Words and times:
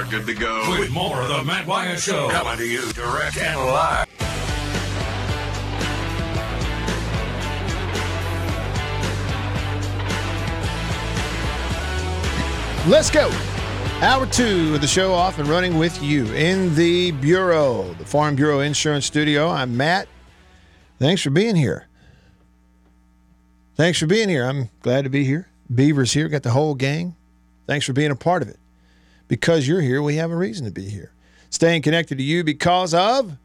are 0.00 0.06
good 0.06 0.26
to 0.26 0.34
go. 0.34 0.78
With 0.78 0.90
more 0.90 1.20
of 1.20 1.28
the 1.28 1.44
Matt 1.44 1.66
Wyatt 1.66 2.00
Show. 2.00 2.30
Coming 2.30 2.56
to 2.56 2.66
you 2.66 2.92
direct 2.92 3.36
and 3.36 3.60
live. 3.60 4.06
Let's 12.88 13.10
go. 13.10 13.30
Hour 14.00 14.24
two 14.26 14.74
of 14.74 14.80
the 14.80 14.86
show 14.86 15.12
off 15.12 15.38
and 15.38 15.46
running 15.46 15.76
with 15.76 16.02
you 16.02 16.24
in 16.32 16.74
the 16.74 17.10
Bureau, 17.12 17.92
the 17.98 18.06
Farm 18.06 18.34
Bureau 18.34 18.60
Insurance 18.60 19.04
Studio. 19.04 19.50
I'm 19.50 19.76
Matt. 19.76 20.08
Thanks 20.98 21.20
for 21.20 21.30
being 21.30 21.56
here. 21.56 21.88
Thanks 23.74 23.98
for 23.98 24.06
being 24.06 24.30
here. 24.30 24.46
I'm 24.46 24.70
glad 24.80 25.04
to 25.04 25.10
be 25.10 25.24
here. 25.24 25.48
Beaver's 25.72 26.12
here, 26.14 26.28
got 26.28 26.42
the 26.42 26.50
whole 26.50 26.74
gang. 26.74 27.16
Thanks 27.66 27.84
for 27.84 27.92
being 27.92 28.10
a 28.10 28.16
part 28.16 28.42
of 28.42 28.48
it. 28.48 28.58
Because 29.30 29.66
you're 29.68 29.80
here, 29.80 30.02
we 30.02 30.16
have 30.16 30.32
a 30.32 30.36
reason 30.36 30.66
to 30.66 30.72
be 30.72 30.88
here. 30.88 31.12
Staying 31.50 31.82
connected 31.82 32.18
to 32.18 32.24
you 32.24 32.42
because 32.42 32.92
of 32.92 33.38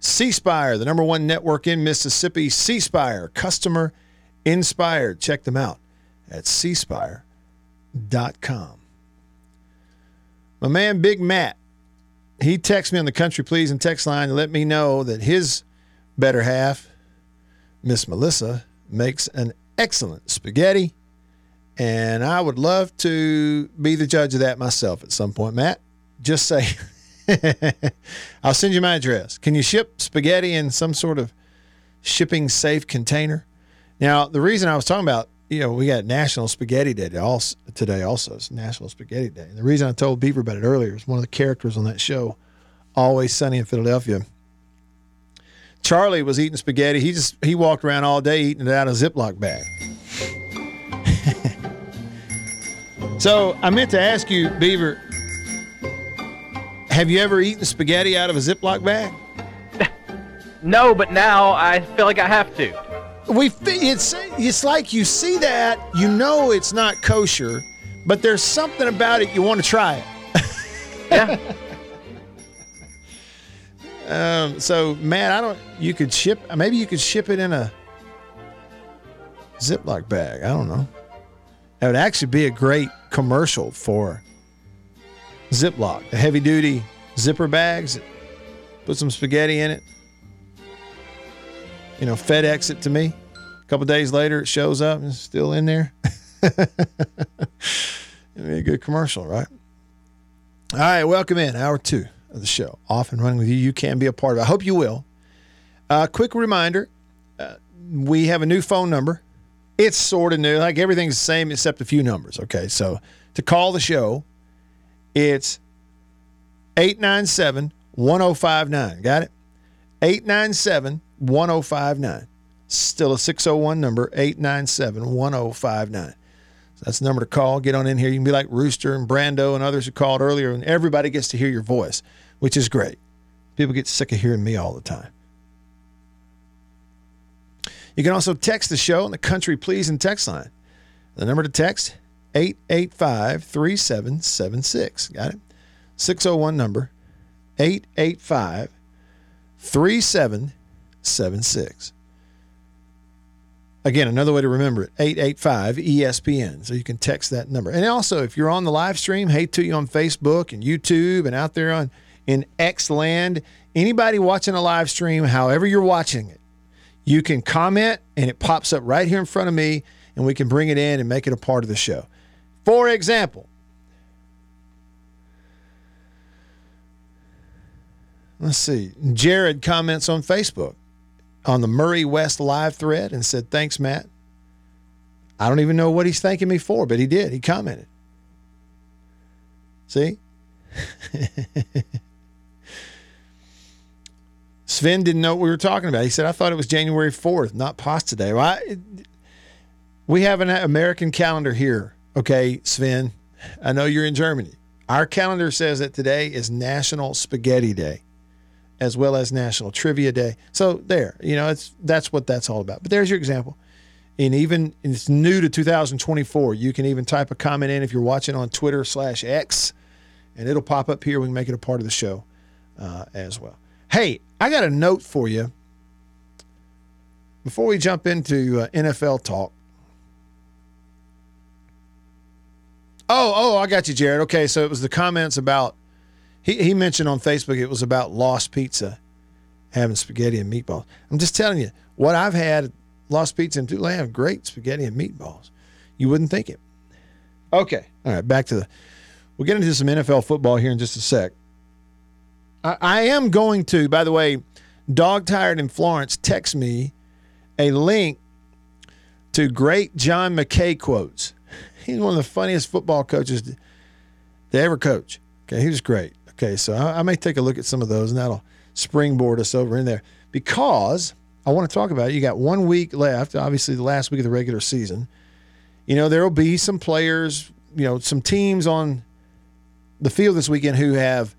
C 0.00 0.32
Spire, 0.32 0.76
the 0.76 0.84
number 0.84 1.04
one 1.04 1.28
network 1.28 1.68
in 1.68 1.84
Mississippi. 1.84 2.48
C 2.50 2.80
Spire, 2.80 3.28
customer 3.28 3.92
inspired. 4.44 5.20
Check 5.20 5.44
them 5.44 5.56
out 5.56 5.78
at 6.28 6.42
cspire.com. 6.42 7.22
My 10.60 10.68
man 10.68 11.00
Big 11.00 11.20
Matt, 11.20 11.56
he 12.40 12.58
texts 12.58 12.92
me 12.92 12.98
on 12.98 13.04
the 13.04 13.12
Country 13.12 13.44
Please 13.44 13.70
and 13.70 13.80
text 13.80 14.08
line 14.08 14.26
to 14.26 14.34
let 14.34 14.50
me 14.50 14.64
know 14.64 15.04
that 15.04 15.22
his 15.22 15.62
better 16.18 16.42
half, 16.42 16.88
Miss 17.80 18.08
Melissa, 18.08 18.64
makes 18.90 19.28
an 19.28 19.52
excellent 19.78 20.28
spaghetti. 20.30 20.94
And 21.78 22.22
I 22.22 22.40
would 22.40 22.58
love 22.58 22.96
to 22.98 23.68
be 23.80 23.96
the 23.96 24.06
judge 24.06 24.34
of 24.34 24.40
that 24.40 24.58
myself 24.58 25.02
at 25.02 25.12
some 25.12 25.32
point, 25.32 25.54
Matt. 25.54 25.80
Just 26.20 26.46
say, 26.46 26.66
I'll 28.44 28.54
send 28.54 28.74
you 28.74 28.80
my 28.80 28.96
address. 28.96 29.38
Can 29.38 29.54
you 29.54 29.62
ship 29.62 30.00
spaghetti 30.00 30.52
in 30.52 30.70
some 30.70 30.94
sort 30.94 31.18
of 31.18 31.32
shipping 32.02 32.48
safe 32.48 32.86
container? 32.86 33.46
Now, 34.00 34.26
the 34.26 34.40
reason 34.40 34.68
I 34.68 34.76
was 34.76 34.84
talking 34.84 35.04
about 35.04 35.28
you 35.52 35.60
know, 35.60 35.70
we 35.70 35.86
got 35.86 36.06
National 36.06 36.48
Spaghetti 36.48 36.94
Day 36.94 37.10
today. 37.74 38.02
Also, 38.02 38.34
it's 38.34 38.50
National 38.50 38.88
Spaghetti 38.88 39.28
Day. 39.28 39.42
And 39.42 39.58
the 39.58 39.62
reason 39.62 39.86
I 39.86 39.92
told 39.92 40.18
Beaver 40.18 40.40
about 40.40 40.56
it 40.56 40.62
earlier 40.62 40.96
is 40.96 41.06
one 41.06 41.18
of 41.18 41.22
the 41.22 41.28
characters 41.28 41.76
on 41.76 41.84
that 41.84 42.00
show, 42.00 42.38
Always 42.96 43.34
Sunny 43.34 43.58
in 43.58 43.66
Philadelphia. 43.66 44.22
Charlie 45.82 46.22
was 46.22 46.40
eating 46.40 46.56
spaghetti. 46.56 47.00
He 47.00 47.12
just 47.12 47.36
he 47.44 47.54
walked 47.54 47.84
around 47.84 48.04
all 48.04 48.22
day 48.22 48.42
eating 48.42 48.66
it 48.66 48.72
out 48.72 48.88
of 48.88 48.94
a 48.94 48.96
Ziploc 48.96 49.38
bag. 49.38 49.62
So 53.22 53.56
I 53.62 53.70
meant 53.70 53.90
to 53.92 54.00
ask 54.00 54.30
you, 54.30 54.50
Beaver, 54.50 55.00
have 56.90 57.10
you 57.10 57.18
ever 57.20 57.40
eaten 57.40 57.64
spaghetti 57.64 58.16
out 58.16 58.30
of 58.30 58.36
a 58.36 58.40
Ziploc 58.40 58.84
bag? 58.84 59.12
No, 60.64 60.94
but 60.94 61.10
now 61.10 61.50
I 61.54 61.80
feel 61.80 62.06
like 62.06 62.20
I 62.20 62.28
have 62.28 62.56
to 62.56 62.92
we 63.28 63.50
it's 63.62 64.14
it's 64.38 64.64
like 64.64 64.92
you 64.92 65.04
see 65.04 65.38
that 65.38 65.78
you 65.94 66.08
know 66.08 66.52
it's 66.52 66.72
not 66.72 67.02
kosher, 67.02 67.62
but 68.06 68.22
there's 68.22 68.42
something 68.42 68.88
about 68.88 69.22
it 69.22 69.32
you 69.34 69.42
want 69.42 69.62
to 69.62 69.66
try 69.66 69.96
it. 69.96 70.04
yeah. 71.10 71.54
Um, 74.08 74.60
so 74.60 74.96
Matt, 74.96 75.32
I 75.32 75.40
don't. 75.40 75.58
You 75.78 75.94
could 75.94 76.12
ship. 76.12 76.38
Maybe 76.54 76.76
you 76.76 76.86
could 76.86 77.00
ship 77.00 77.30
it 77.30 77.38
in 77.38 77.52
a 77.52 77.72
Ziploc 79.58 80.06
bag. 80.06 80.42
I 80.42 80.48
don't 80.48 80.68
know. 80.68 80.86
That 81.82 81.88
would 81.88 81.96
actually 81.96 82.28
be 82.28 82.46
a 82.46 82.50
great 82.50 82.88
commercial 83.10 83.72
for 83.72 84.22
Ziploc, 85.50 86.08
the 86.10 86.16
heavy 86.16 86.40
duty 86.40 86.82
zipper 87.18 87.48
bags. 87.48 88.00
Put 88.86 88.96
some 88.96 89.10
spaghetti 89.10 89.58
in 89.58 89.70
it 89.72 89.82
you 92.02 92.06
know, 92.06 92.14
FedEx 92.14 92.68
it 92.68 92.82
to 92.82 92.90
me. 92.90 93.12
A 93.36 93.66
couple 93.68 93.86
days 93.86 94.12
later, 94.12 94.40
it 94.40 94.48
shows 94.48 94.82
up 94.82 94.98
and 94.98 95.10
it's 95.10 95.20
still 95.20 95.52
in 95.52 95.66
there. 95.66 95.92
It'd 96.42 96.68
be 98.34 98.58
a 98.58 98.62
good 98.62 98.80
commercial, 98.80 99.24
right? 99.24 99.46
All 100.72 100.80
right, 100.80 101.04
welcome 101.04 101.38
in 101.38 101.54
hour 101.54 101.78
two 101.78 102.06
of 102.32 102.40
the 102.40 102.46
show. 102.46 102.80
Off 102.88 103.12
and 103.12 103.22
running 103.22 103.38
with 103.38 103.46
you. 103.46 103.54
You 103.54 103.72
can 103.72 104.00
be 104.00 104.06
a 104.06 104.12
part 104.12 104.32
of 104.32 104.38
it. 104.38 104.40
I 104.42 104.46
hope 104.46 104.66
you 104.66 104.74
will. 104.74 105.04
Uh, 105.88 106.08
quick 106.08 106.34
reminder 106.34 106.88
uh, 107.38 107.54
we 107.92 108.26
have 108.26 108.42
a 108.42 108.46
new 108.46 108.62
phone 108.62 108.90
number. 108.90 109.22
It's 109.84 109.96
sort 109.96 110.32
of 110.32 110.38
new, 110.38 110.58
like 110.58 110.78
everything's 110.78 111.14
the 111.14 111.24
same 111.24 111.50
except 111.50 111.80
a 111.80 111.84
few 111.84 112.04
numbers. 112.04 112.38
Okay, 112.38 112.68
so 112.68 113.00
to 113.34 113.42
call 113.42 113.72
the 113.72 113.80
show, 113.80 114.22
it's 115.12 115.58
897 116.76 117.72
1059. 117.96 119.02
Got 119.02 119.24
it? 119.24 119.32
897 120.00 121.00
1059. 121.18 122.28
Still 122.68 123.12
a 123.12 123.18
601 123.18 123.80
number, 123.80 124.08
897 124.12 125.04
1059. 125.04 126.14
So 126.76 126.84
that's 126.84 127.00
the 127.00 127.04
number 127.04 127.20
to 127.20 127.26
call. 127.26 127.58
Get 127.58 127.74
on 127.74 127.88
in 127.88 127.98
here. 127.98 128.08
You 128.08 128.18
can 128.18 128.24
be 128.24 128.30
like 128.30 128.46
Rooster 128.50 128.94
and 128.94 129.08
Brando 129.08 129.56
and 129.56 129.64
others 129.64 129.86
who 129.86 129.90
called 129.90 130.20
earlier, 130.20 130.52
and 130.52 130.62
everybody 130.62 131.10
gets 131.10 131.26
to 131.28 131.36
hear 131.36 131.48
your 131.48 131.62
voice, 131.62 132.04
which 132.38 132.56
is 132.56 132.68
great. 132.68 133.00
People 133.56 133.74
get 133.74 133.88
sick 133.88 134.12
of 134.12 134.20
hearing 134.20 134.44
me 134.44 134.54
all 134.54 134.74
the 134.74 134.80
time. 134.80 135.12
You 137.96 138.02
can 138.02 138.12
also 138.12 138.34
text 138.34 138.70
the 138.70 138.76
show 138.76 139.04
on 139.04 139.10
the 139.10 139.18
Country 139.18 139.56
Please 139.56 139.88
and 139.88 140.00
text 140.00 140.28
line. 140.28 140.50
The 141.16 141.26
number 141.26 141.42
to 141.42 141.48
text 141.48 141.96
885 142.34 143.44
3776. 143.44 145.08
Got 145.08 145.34
it? 145.34 145.40
601 145.96 146.56
number 146.56 146.90
885 147.58 148.70
3776. 149.58 151.92
Again, 153.84 154.06
another 154.06 154.32
way 154.32 154.40
to 154.40 154.48
remember 154.48 154.84
it 154.84 154.90
885 154.98 155.76
ESPN. 155.76 156.64
So 156.64 156.74
you 156.74 156.84
can 156.84 156.98
text 156.98 157.30
that 157.30 157.50
number. 157.50 157.70
And 157.70 157.84
also, 157.84 158.22
if 158.22 158.36
you're 158.36 158.48
on 158.48 158.64
the 158.64 158.70
live 158.70 158.98
stream, 158.98 159.28
hey 159.28 159.46
to 159.46 159.64
you 159.64 159.74
on 159.74 159.88
Facebook 159.88 160.52
and 160.52 160.62
YouTube 160.62 161.26
and 161.26 161.34
out 161.34 161.54
there 161.54 161.72
on 161.72 161.90
in 162.26 162.46
X 162.58 162.88
land, 162.88 163.42
anybody 163.74 164.18
watching 164.18 164.54
a 164.54 164.60
live 164.60 164.88
stream, 164.88 165.24
however 165.24 165.66
you're 165.66 165.82
watching 165.82 166.28
it, 166.28 166.40
you 167.04 167.22
can 167.22 167.42
comment 167.42 168.00
and 168.16 168.30
it 168.30 168.38
pops 168.38 168.72
up 168.72 168.82
right 168.84 169.08
here 169.08 169.18
in 169.18 169.26
front 169.26 169.48
of 169.48 169.54
me 169.54 169.82
and 170.16 170.24
we 170.24 170.34
can 170.34 170.48
bring 170.48 170.68
it 170.68 170.78
in 170.78 171.00
and 171.00 171.08
make 171.08 171.26
it 171.26 171.32
a 171.32 171.36
part 171.36 171.64
of 171.64 171.68
the 171.68 171.76
show. 171.76 172.06
For 172.64 172.88
example, 172.88 173.48
let's 178.38 178.58
see, 178.58 178.92
Jared 179.12 179.62
comments 179.62 180.08
on 180.08 180.22
Facebook 180.22 180.74
on 181.44 181.60
the 181.60 181.68
Murray 181.68 182.04
West 182.04 182.38
live 182.40 182.76
thread 182.76 183.12
and 183.12 183.24
said, 183.26 183.50
Thanks, 183.50 183.80
Matt. 183.80 184.06
I 185.40 185.48
don't 185.48 185.60
even 185.60 185.76
know 185.76 185.90
what 185.90 186.06
he's 186.06 186.20
thanking 186.20 186.46
me 186.46 186.58
for, 186.58 186.86
but 186.86 187.00
he 187.00 187.06
did. 187.06 187.32
He 187.32 187.40
commented. 187.40 187.86
See? 189.88 190.18
Sven 194.72 195.02
didn't 195.02 195.20
know 195.20 195.34
what 195.34 195.42
we 195.42 195.50
were 195.50 195.58
talking 195.58 195.90
about. 195.90 196.02
He 196.02 196.08
said, 196.08 196.24
I 196.24 196.32
thought 196.32 196.50
it 196.50 196.56
was 196.56 196.66
January 196.66 197.10
4th, 197.10 197.52
not 197.52 197.76
pasta 197.76 198.16
day. 198.16 198.32
Well, 198.32 198.44
I, 198.44 198.78
we 200.06 200.22
have 200.22 200.40
an 200.40 200.48
American 200.48 201.10
calendar 201.10 201.52
here, 201.52 201.94
okay, 202.16 202.58
Sven. 202.64 203.12
I 203.62 203.72
know 203.72 203.84
you're 203.84 204.06
in 204.06 204.14
Germany. 204.14 204.52
Our 204.88 205.04
calendar 205.04 205.50
says 205.50 205.80
that 205.80 205.92
today 205.92 206.28
is 206.28 206.50
National 206.50 207.12
Spaghetti 207.12 207.74
Day 207.74 208.00
as 208.80 208.96
well 208.96 209.14
as 209.14 209.30
National 209.30 209.70
Trivia 209.70 210.10
Day. 210.10 210.36
So 210.52 210.74
there, 210.86 211.16
you 211.22 211.36
know, 211.36 211.50
it's 211.50 211.74
that's 211.84 212.10
what 212.10 212.26
that's 212.26 212.48
all 212.48 212.60
about. 212.62 212.82
But 212.82 212.90
there's 212.90 213.10
your 213.10 213.18
example. 213.18 213.58
And 214.18 214.34
even 214.34 214.74
it's 214.82 215.08
new 215.08 215.40
to 215.40 215.48
2024. 215.48 216.54
You 216.54 216.72
can 216.72 216.86
even 216.86 217.04
type 217.04 217.30
a 217.30 217.34
comment 217.34 217.70
in 217.70 217.82
if 217.82 217.92
you're 217.92 218.02
watching 218.02 218.34
on 218.34 218.48
Twitter 218.48 218.84
slash 218.84 219.22
X, 219.22 219.72
and 220.36 220.48
it'll 220.48 220.62
pop 220.62 220.88
up 220.88 221.04
here. 221.04 221.20
We 221.20 221.26
can 221.26 221.34
make 221.34 221.48
it 221.48 221.54
a 221.54 221.58
part 221.58 221.80
of 221.80 221.84
the 221.84 221.92
show 221.92 222.24
uh, 222.78 223.04
as 223.14 223.38
well. 223.38 223.56
Hey, 223.92 224.20
I 224.40 224.48
got 224.48 224.64
a 224.64 224.70
note 224.70 225.02
for 225.02 225.28
you 225.28 225.52
before 227.44 227.66
we 227.66 227.76
jump 227.76 228.06
into 228.06 228.62
uh, 228.62 228.68
NFL 228.68 229.22
talk. 229.22 229.52
Oh, 233.10 233.32
oh, 233.36 233.58
I 233.58 233.66
got 233.66 233.88
you, 233.88 233.94
Jared. 233.94 234.22
Okay, 234.22 234.46
so 234.46 234.64
it 234.64 234.70
was 234.70 234.80
the 234.80 234.88
comments 234.88 235.36
about 235.36 235.76
he, 236.40 236.54
he 236.62 236.72
mentioned 236.72 237.06
on 237.06 237.20
Facebook 237.20 237.58
it 237.58 237.66
was 237.66 237.82
about 237.82 238.10
Lost 238.10 238.50
Pizza 238.50 238.98
having 239.72 239.94
spaghetti 239.94 240.38
and 240.38 240.50
meatballs. 240.50 240.86
I'm 241.10 241.18
just 241.18 241.36
telling 241.36 241.58
you, 241.58 241.70
what 241.96 242.14
I've 242.14 242.32
had 242.32 242.72
Lost 243.10 243.36
Pizza 243.36 243.58
and 243.58 243.68
they 243.68 243.96
have 243.96 244.10
great 244.10 244.46
spaghetti 244.46 244.84
and 244.84 244.96
meatballs. 244.96 245.50
You 245.98 246.08
wouldn't 246.08 246.30
think 246.30 246.48
it. 246.48 246.60
Okay. 247.52 247.86
All 248.06 248.14
right. 248.14 248.26
Back 248.26 248.46
to 248.46 248.54
the. 248.54 248.68
We'll 249.36 249.44
get 249.44 249.56
into 249.56 249.74
some 249.74 249.88
NFL 249.88 250.24
football 250.24 250.56
here 250.56 250.70
in 250.70 250.78
just 250.78 250.96
a 250.96 251.00
sec. 251.02 251.32
I, 252.64 253.02
am 253.02 253.30
going 253.30 253.64
to, 253.66 253.88
by 253.88 254.04
the 254.04 254.12
way, 254.12 254.42
Dog 254.92 255.26
Tired 255.26 255.58
in 255.58 255.68
Florence 255.68 256.16
text 256.16 256.54
me 256.54 256.92
a 257.58 257.72
link 257.72 258.18
to 259.32 259.48
great 259.48 259.96
John 259.96 260.36
McKay 260.36 260.78
quotes. 260.78 261.34
He's 261.84 261.98
one 261.98 262.10
of 262.10 262.16
the 262.16 262.22
funniest 262.22 262.70
football 262.70 263.04
coaches 263.04 263.42
to 263.42 264.58
ever 264.58 264.76
coach. 264.76 265.20
Okay, 265.44 265.60
he 265.60 265.68
was 265.68 265.80
great. 265.80 266.14
Okay, 266.30 266.56
so 266.56 266.74
I, 266.74 267.00
I 267.00 267.02
may 267.02 267.16
take 267.16 267.36
a 267.36 267.42
look 267.42 267.58
at 267.58 267.64
some 267.64 267.82
of 267.82 267.88
those, 267.88 268.10
and 268.10 268.18
that'll 268.18 268.44
springboard 268.74 269.40
us 269.40 269.54
over 269.54 269.76
in 269.76 269.84
there 269.84 270.02
because 270.30 271.14
I 271.44 271.50
want 271.50 271.68
to 271.68 271.74
talk 271.74 271.90
about 271.90 272.10
it. 272.10 272.14
You 272.14 272.20
got 272.20 272.38
one 272.38 272.66
week 272.66 272.92
left, 272.94 273.34
obviously 273.34 273.74
the 273.74 273.82
last 273.82 274.10
week 274.10 274.20
of 274.20 274.24
the 274.24 274.30
regular 274.30 274.60
season. 274.60 275.08
You 275.86 275.96
know, 275.96 276.08
there 276.08 276.22
will 276.22 276.30
be 276.30 276.56
some 276.56 276.78
players, 276.78 277.50
you 277.74 277.84
know, 277.84 277.98
some 277.98 278.22
teams 278.22 278.66
on 278.66 279.02
the 280.00 280.10
field 280.10 280.36
this 280.36 280.48
weekend 280.48 280.76
who 280.76 280.92
have 280.92 281.34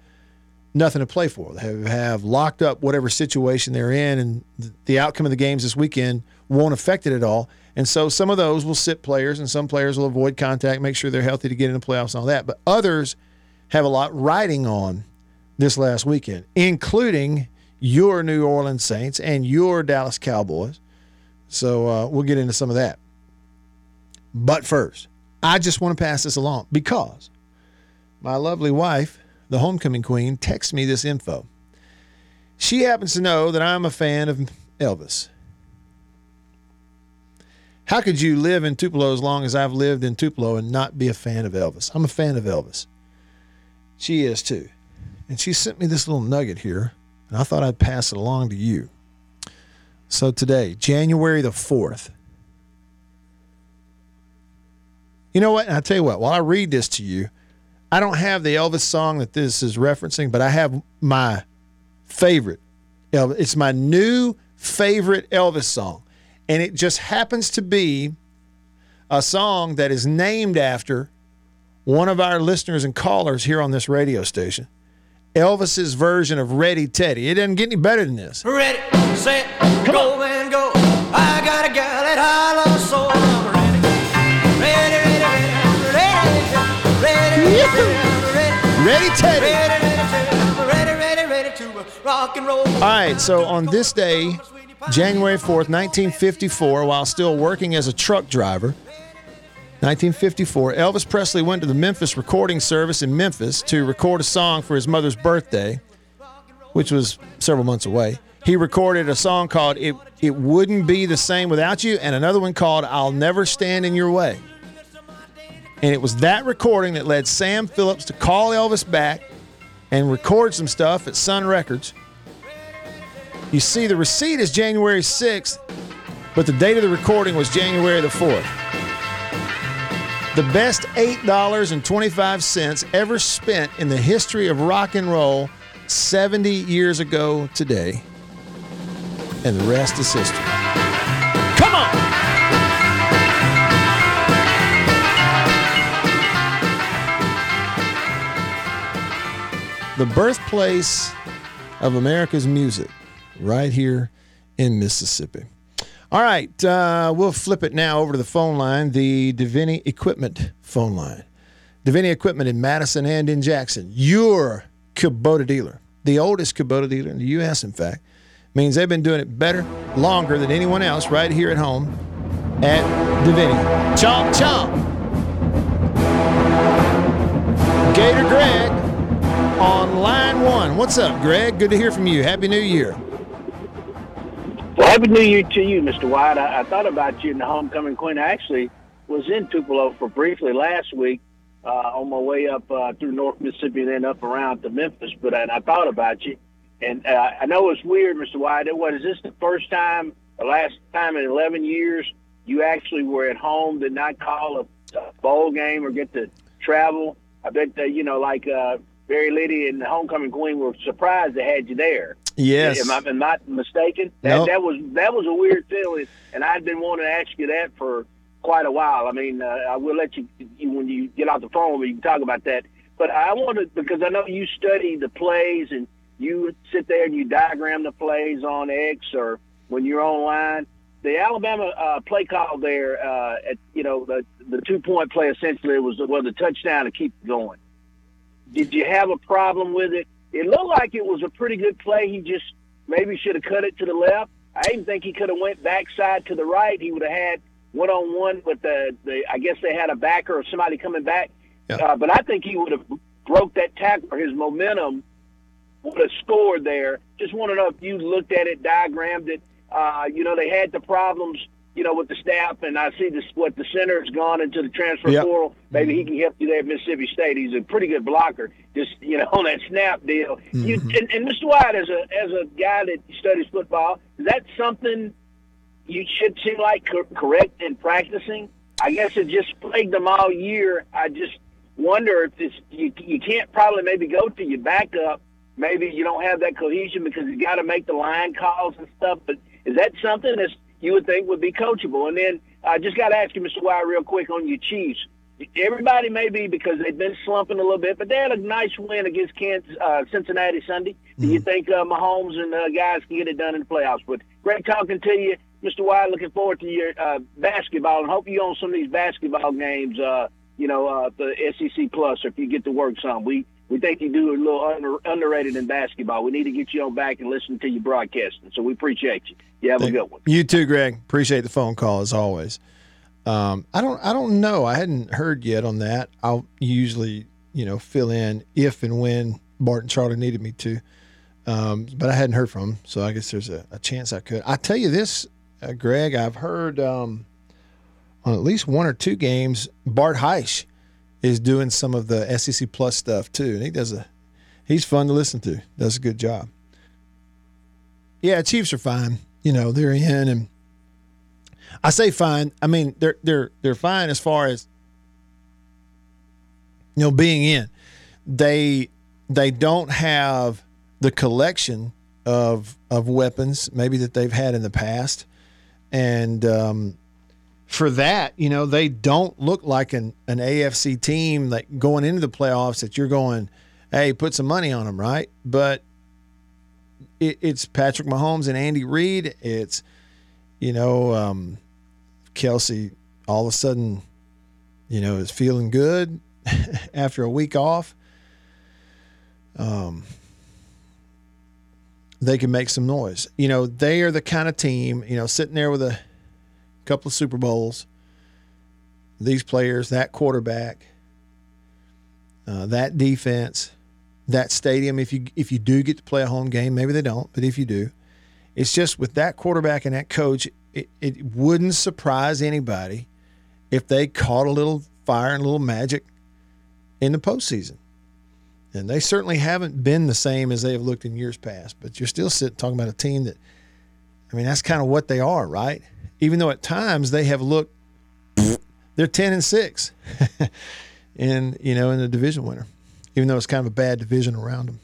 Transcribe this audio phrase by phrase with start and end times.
[0.73, 1.53] nothing to play for.
[1.53, 4.43] They have, locked up whatever situation they're in, and
[4.85, 7.49] the outcome of the games this weekend won't affect it at all.
[7.75, 10.95] And so some of those will sit players, and some players will avoid contact, make
[10.95, 12.45] sure they're healthy to get in the playoffs and all that.
[12.45, 13.15] But others
[13.69, 15.05] have a lot riding on
[15.57, 17.47] this last weekend, including
[17.79, 20.79] your New Orleans Saints and your Dallas Cowboys.
[21.47, 22.99] So uh, we'll get into some of that.
[24.33, 25.07] But first,
[25.43, 27.29] I just want to pass this along because
[28.21, 31.45] my lovely wife, the homecoming queen, texts me this info.
[32.57, 34.49] She happens to know that I'm a fan of
[34.79, 35.29] Elvis.
[37.85, 40.97] How could you live in Tupelo as long as I've lived in Tupelo and not
[40.97, 41.91] be a fan of Elvis?
[41.93, 42.87] I'm a fan of Elvis.
[43.97, 44.69] She is too.
[45.27, 46.93] And she sent me this little nugget here,
[47.29, 48.89] and I thought I'd pass it along to you.
[50.07, 52.09] So today, January the 4th,
[55.33, 55.67] you know what?
[55.67, 57.29] And I tell you what, while I read this to you,
[57.93, 61.43] I don't have the Elvis song that this is referencing, but I have my
[62.07, 62.59] favorite
[63.11, 63.35] Elvis.
[63.37, 66.01] It's my new favorite Elvis song.
[66.49, 68.15] And it just happens to be
[69.11, 71.11] a song that is named after
[71.83, 74.67] one of our listeners and callers here on this radio station.
[75.35, 77.29] Elvis's version of Ready Teddy.
[77.29, 78.43] It doesn't get any better than this.
[78.43, 78.79] Ready,
[79.15, 79.45] set,
[79.85, 80.71] go and go.
[81.13, 83.22] I got a gal that I love so
[92.37, 92.59] and roll.
[92.59, 94.37] All right, so on this day,
[94.91, 98.75] January 4th, 1954, while still working as a truck driver,
[99.79, 104.61] 1954, Elvis Presley went to the Memphis recording service in Memphis to record a song
[104.61, 105.81] for his mother's birthday,
[106.73, 108.19] which was several months away.
[108.45, 112.39] He recorded a song called It, it Wouldn't Be the Same Without You and another
[112.39, 114.39] one called I'll Never Stand in Your Way.
[115.83, 119.21] And it was that recording that led Sam Phillips to call Elvis back
[119.91, 121.93] and record some stuff at Sun Records.
[123.51, 125.57] You see, the receipt is January 6th,
[126.35, 128.45] but the date of the recording was January the 4th.
[130.37, 135.49] The best $8.25 ever spent in the history of rock and roll
[135.87, 138.01] 70 years ago today.
[139.43, 140.52] And the rest is history.
[149.95, 151.13] The birthplace
[151.79, 152.89] of America's music,
[153.39, 154.09] right here
[154.57, 155.43] in Mississippi.
[156.11, 160.51] All right, uh, we'll flip it now over to the phone line, the Deviney Equipment
[160.61, 161.23] phone line.
[161.85, 163.91] Deviney Equipment in Madison and in Jackson.
[163.91, 164.63] Your
[164.95, 168.01] Kubota dealer, the oldest Kubota dealer in the U.S., in fact,
[168.55, 169.63] means they've been doing it better,
[169.95, 171.87] longer than anyone else right here at home
[172.63, 172.83] at
[173.27, 173.95] Deviney.
[173.95, 174.73] Chomp, chomp.
[177.95, 178.82] Gator Greg
[179.63, 180.75] on line one.
[180.75, 181.57] What's up, Greg?
[181.57, 182.21] Good to hear from you.
[182.21, 182.91] Happy New Year.
[184.75, 186.03] Well, happy New Year to you, Mr.
[186.03, 186.37] Wyatt.
[186.37, 188.17] I, I thought about you in the homecoming queen.
[188.17, 188.69] I actually
[189.07, 191.21] was in Tupelo for briefly last week
[191.63, 195.11] uh, on my way up uh, through North Mississippi and then up around to Memphis.
[195.21, 196.35] But I, thought about you,
[196.81, 198.35] and uh, I know it's weird, Mr.
[198.35, 198.75] Wyatt.
[198.75, 202.05] What is this the first time, the last time in 11 years
[202.45, 206.29] you actually were at home, did not call a, a bowl game or get to
[206.59, 207.15] travel?
[207.45, 211.35] I bet that you know, like uh, Barry Liddy and the homecoming queen were surprised
[211.35, 212.15] they had you there.
[212.35, 212.79] Yes.
[212.79, 214.11] Am I am not mistaken?
[214.21, 214.47] That, Nope.
[214.47, 217.71] that was that was a weird feeling, and I'd been wanting to ask you that
[217.77, 218.05] for
[218.41, 219.07] quite a while.
[219.07, 221.93] I mean, uh, I will let you, you when you get off the phone, we
[221.93, 222.65] can talk about that.
[222.97, 225.87] But I wanted because I know you study the plays and
[226.19, 230.67] you sit there and you diagram the plays on X or when you're online.
[231.01, 235.27] The Alabama uh, play call there, uh, at you know the the two point play
[235.27, 237.59] essentially was was a touchdown to keep going.
[238.53, 240.07] Did you have a problem with it?
[240.31, 242.09] It looked like it was a pretty good play.
[242.09, 242.45] He just
[242.87, 244.31] maybe should have cut it to the left.
[244.55, 246.79] I didn't think he could have went backside to the right.
[246.79, 247.41] He would have had
[247.71, 251.03] one on one with the, the I guess they had a backer or somebody coming
[251.03, 251.31] back.
[251.69, 251.77] Yeah.
[251.77, 252.85] Uh, but I think he would have
[253.25, 255.03] broke that tackle or his momentum
[255.81, 256.99] would have scored there.
[257.19, 259.41] Just want to know if you looked at it, diagrammed it.
[259.71, 261.39] Uh, you know, they had the problems,
[261.75, 264.61] you know, with the staff, and I see this what the center has gone into
[264.61, 265.23] the transfer Yep.
[265.23, 265.55] portal.
[265.71, 266.09] Maybe he mm-hmm.
[266.09, 267.37] can help you there at Mississippi State.
[267.37, 268.51] He's a pretty good blocker.
[268.75, 270.39] Just you know, on that snap deal.
[270.51, 270.89] You, mm-hmm.
[270.89, 271.45] and, and Mr.
[271.45, 275.13] Wyatt, as a as a guy that studies football, is that something
[275.87, 278.49] you should seem like cor- correct in practicing?
[278.81, 280.85] I guess it just plagued them all year.
[280.93, 281.37] I just
[281.77, 285.21] wonder if this you you can't probably maybe go to your backup.
[285.55, 288.87] Maybe you don't have that cohesion because you got to make the line calls and
[288.97, 289.19] stuff.
[289.25, 290.49] But is that something that
[290.83, 292.07] you would think would be coachable?
[292.07, 293.61] And then I just got to ask you, Mr.
[293.61, 294.99] Wyatt, real quick on your Chiefs.
[295.57, 298.77] Everybody may be because they've been slumping a little bit, but they had a nice
[298.77, 300.95] win against Kansas, uh, Cincinnati Sunday.
[301.19, 304.01] Do you think uh, Mahomes and uh, guys can get it done in the playoffs?
[304.05, 305.79] But great talking to you, Mr.
[305.79, 306.11] Wyatt.
[306.11, 309.99] Looking forward to your uh, basketball and hope you own some of these basketball games.
[309.99, 313.45] Uh, you know, uh, the SEC Plus, or if you get to work some, we
[313.69, 316.23] we think you do a little under, underrated in basketball.
[316.23, 318.51] We need to get you on back and listen to you broadcasting.
[318.53, 319.35] So we appreciate you.
[319.61, 320.21] You have a good one.
[320.25, 320.95] You too, Greg.
[320.95, 322.59] Appreciate the phone call as always.
[323.25, 324.65] Um, I don't I don't know.
[324.65, 326.09] I hadn't heard yet on that.
[326.21, 330.81] I'll usually you know fill in if and when Bart and Charlie needed me to,
[331.47, 332.77] um, but I hadn't heard from him.
[332.83, 334.43] So I guess there's a, a chance I could.
[334.45, 335.25] I tell you this,
[335.61, 336.15] uh, Greg.
[336.15, 337.25] I've heard um,
[338.25, 340.65] on at least one or two games Bart Heisch
[341.23, 344.05] is doing some of the SEC Plus stuff too, and he does a
[344.65, 345.63] he's fun to listen to.
[345.79, 346.49] Does a good job.
[348.21, 349.17] Yeah, Chiefs are fine.
[349.41, 350.49] You know they're in and.
[351.83, 352.51] I say fine.
[352.61, 354.67] I mean they're they're they're fine as far as
[356.95, 357.69] you know being in.
[358.27, 358.89] They
[359.29, 360.61] they don't have
[360.99, 361.93] the collection
[362.25, 365.25] of of weapons maybe that they've had in the past,
[365.91, 366.97] and um,
[367.73, 372.21] for that you know they don't look like an an AFC team like going into
[372.21, 373.49] the playoffs that you're going,
[373.91, 375.27] hey, put some money on them, right?
[375.43, 375.81] But
[377.19, 379.33] it, it's Patrick Mahomes and Andy Reid.
[379.41, 379.81] It's
[380.59, 381.57] you know, um,
[382.35, 382.91] Kelce
[383.27, 384.03] all of a sudden,
[384.87, 386.19] you know, is feeling good
[386.93, 387.95] after a week off.
[389.57, 390.03] Um,
[392.21, 393.27] they can make some noise.
[393.35, 395.97] You know, they are the kind of team, you know, sitting there with a
[396.85, 397.85] couple of Super Bowls,
[399.19, 400.87] these players, that quarterback,
[402.47, 403.71] uh, that defense,
[404.27, 404.99] that stadium.
[404.99, 407.43] If you if you do get to play a home game, maybe they don't, but
[407.43, 407.91] if you do,
[408.55, 413.07] it's just with that quarterback and that coach, it, it wouldn't surprise anybody
[413.71, 416.03] if they caught a little fire and a little magic
[417.01, 417.77] in the postseason.
[418.73, 421.75] And they certainly haven't been the same as they have looked in years past.
[421.79, 423.37] But you're still sitting talking about a team that,
[424.31, 425.81] I mean, that's kind of what they are, right?
[426.23, 427.73] Even though at times they have looked,
[428.95, 429.91] they're ten and six,
[431.17, 432.65] in you know in the division winner,
[433.15, 434.79] even though it's kind of a bad division around them.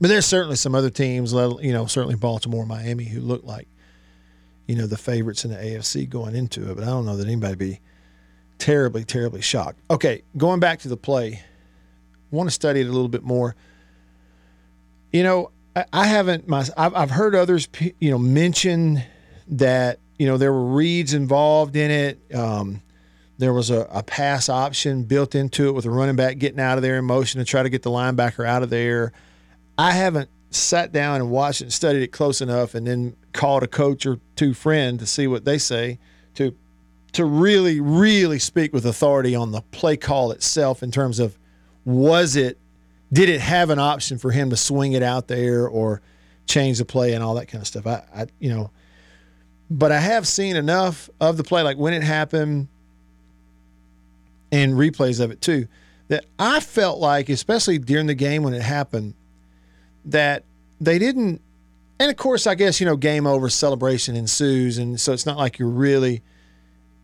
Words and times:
But 0.00 0.08
there's 0.08 0.26
certainly 0.26 0.56
some 0.56 0.74
other 0.74 0.90
teams, 0.90 1.32
you 1.32 1.72
know, 1.72 1.86
certainly 1.86 2.14
Baltimore, 2.14 2.64
Miami, 2.64 3.04
who 3.04 3.20
look 3.20 3.44
like, 3.44 3.66
you 4.66 4.76
know, 4.76 4.86
the 4.86 4.96
favorites 4.96 5.44
in 5.44 5.50
the 5.50 5.56
AFC 5.56 6.08
going 6.08 6.36
into 6.36 6.70
it. 6.70 6.74
But 6.76 6.84
I 6.84 6.86
don't 6.86 7.04
know 7.04 7.16
that 7.16 7.26
anybody 7.26 7.56
be 7.56 7.80
terribly, 8.58 9.04
terribly 9.04 9.42
shocked. 9.42 9.80
Okay, 9.90 10.22
going 10.36 10.60
back 10.60 10.78
to 10.80 10.88
the 10.88 10.96
play, 10.96 11.34
I 11.34 12.36
want 12.36 12.48
to 12.48 12.54
study 12.54 12.80
it 12.80 12.86
a 12.86 12.92
little 12.92 13.08
bit 13.08 13.24
more. 13.24 13.56
You 15.12 15.22
know, 15.24 15.50
I, 15.92 16.06
haven't. 16.06 16.48
My, 16.48 16.66
I've 16.76 17.10
heard 17.10 17.34
others, 17.34 17.68
you 17.98 18.10
know, 18.10 18.18
mention 18.18 19.02
that 19.50 19.98
you 20.18 20.26
know 20.26 20.36
there 20.36 20.52
were 20.52 20.64
reads 20.64 21.14
involved 21.14 21.76
in 21.76 21.90
it. 21.90 22.34
Um, 22.34 22.82
there 23.38 23.52
was 23.52 23.70
a, 23.70 23.86
a 23.90 24.02
pass 24.02 24.48
option 24.48 25.04
built 25.04 25.34
into 25.34 25.68
it 25.68 25.72
with 25.72 25.84
a 25.84 25.90
running 25.90 26.16
back 26.16 26.38
getting 26.38 26.58
out 26.58 26.76
of 26.76 26.82
there 26.82 26.98
in 26.98 27.04
motion 27.04 27.38
to 27.38 27.44
try 27.44 27.62
to 27.62 27.70
get 27.70 27.82
the 27.82 27.90
linebacker 27.90 28.44
out 28.46 28.62
of 28.62 28.70
there. 28.70 29.12
I 29.78 29.92
haven't 29.92 30.28
sat 30.50 30.92
down 30.92 31.20
and 31.20 31.30
watched 31.30 31.60
and 31.60 31.72
studied 31.72 32.02
it 32.02 32.08
close 32.08 32.40
enough 32.40 32.74
and 32.74 32.86
then 32.86 33.14
called 33.32 33.62
a 33.62 33.68
coach 33.68 34.06
or 34.06 34.18
two 34.34 34.54
friend 34.54 34.98
to 34.98 35.06
see 35.06 35.26
what 35.26 35.44
they 35.44 35.58
say 35.58 35.98
to 36.34 36.54
to 37.12 37.24
really 37.24 37.80
really 37.80 38.38
speak 38.38 38.72
with 38.72 38.86
authority 38.86 39.34
on 39.34 39.52
the 39.52 39.60
play 39.70 39.96
call 39.96 40.30
itself 40.30 40.82
in 40.82 40.90
terms 40.90 41.18
of 41.18 41.38
was 41.84 42.34
it 42.34 42.58
did 43.12 43.28
it 43.28 43.40
have 43.40 43.70
an 43.70 43.78
option 43.78 44.18
for 44.18 44.30
him 44.30 44.50
to 44.50 44.56
swing 44.56 44.92
it 44.92 45.02
out 45.02 45.28
there 45.28 45.68
or 45.68 46.00
change 46.46 46.78
the 46.78 46.84
play 46.84 47.12
and 47.12 47.22
all 47.22 47.34
that 47.34 47.46
kind 47.46 47.60
of 47.60 47.68
stuff 47.68 47.86
I, 47.86 48.02
I 48.14 48.26
you 48.38 48.50
know 48.50 48.70
but 49.70 49.92
I 49.92 50.00
have 50.00 50.26
seen 50.26 50.56
enough 50.56 51.10
of 51.20 51.36
the 51.36 51.44
play 51.44 51.62
like 51.62 51.76
when 51.76 51.92
it 51.92 52.02
happened 52.02 52.68
and 54.50 54.74
replays 54.74 55.20
of 55.20 55.30
it 55.30 55.40
too 55.40 55.68
that 56.08 56.24
I 56.38 56.60
felt 56.60 56.98
like 56.98 57.28
especially 57.28 57.78
during 57.78 58.06
the 58.06 58.14
game 58.14 58.42
when 58.42 58.54
it 58.54 58.62
happened 58.62 59.14
that 60.06 60.44
they 60.80 60.98
didn't 60.98 61.40
and 62.00 62.10
of 62.10 62.16
course 62.16 62.46
i 62.46 62.54
guess 62.54 62.80
you 62.80 62.86
know 62.86 62.96
game 62.96 63.26
over 63.26 63.48
celebration 63.48 64.16
ensues 64.16 64.78
and 64.78 65.00
so 65.00 65.12
it's 65.12 65.26
not 65.26 65.36
like 65.36 65.58
you're 65.58 65.68
really 65.68 66.22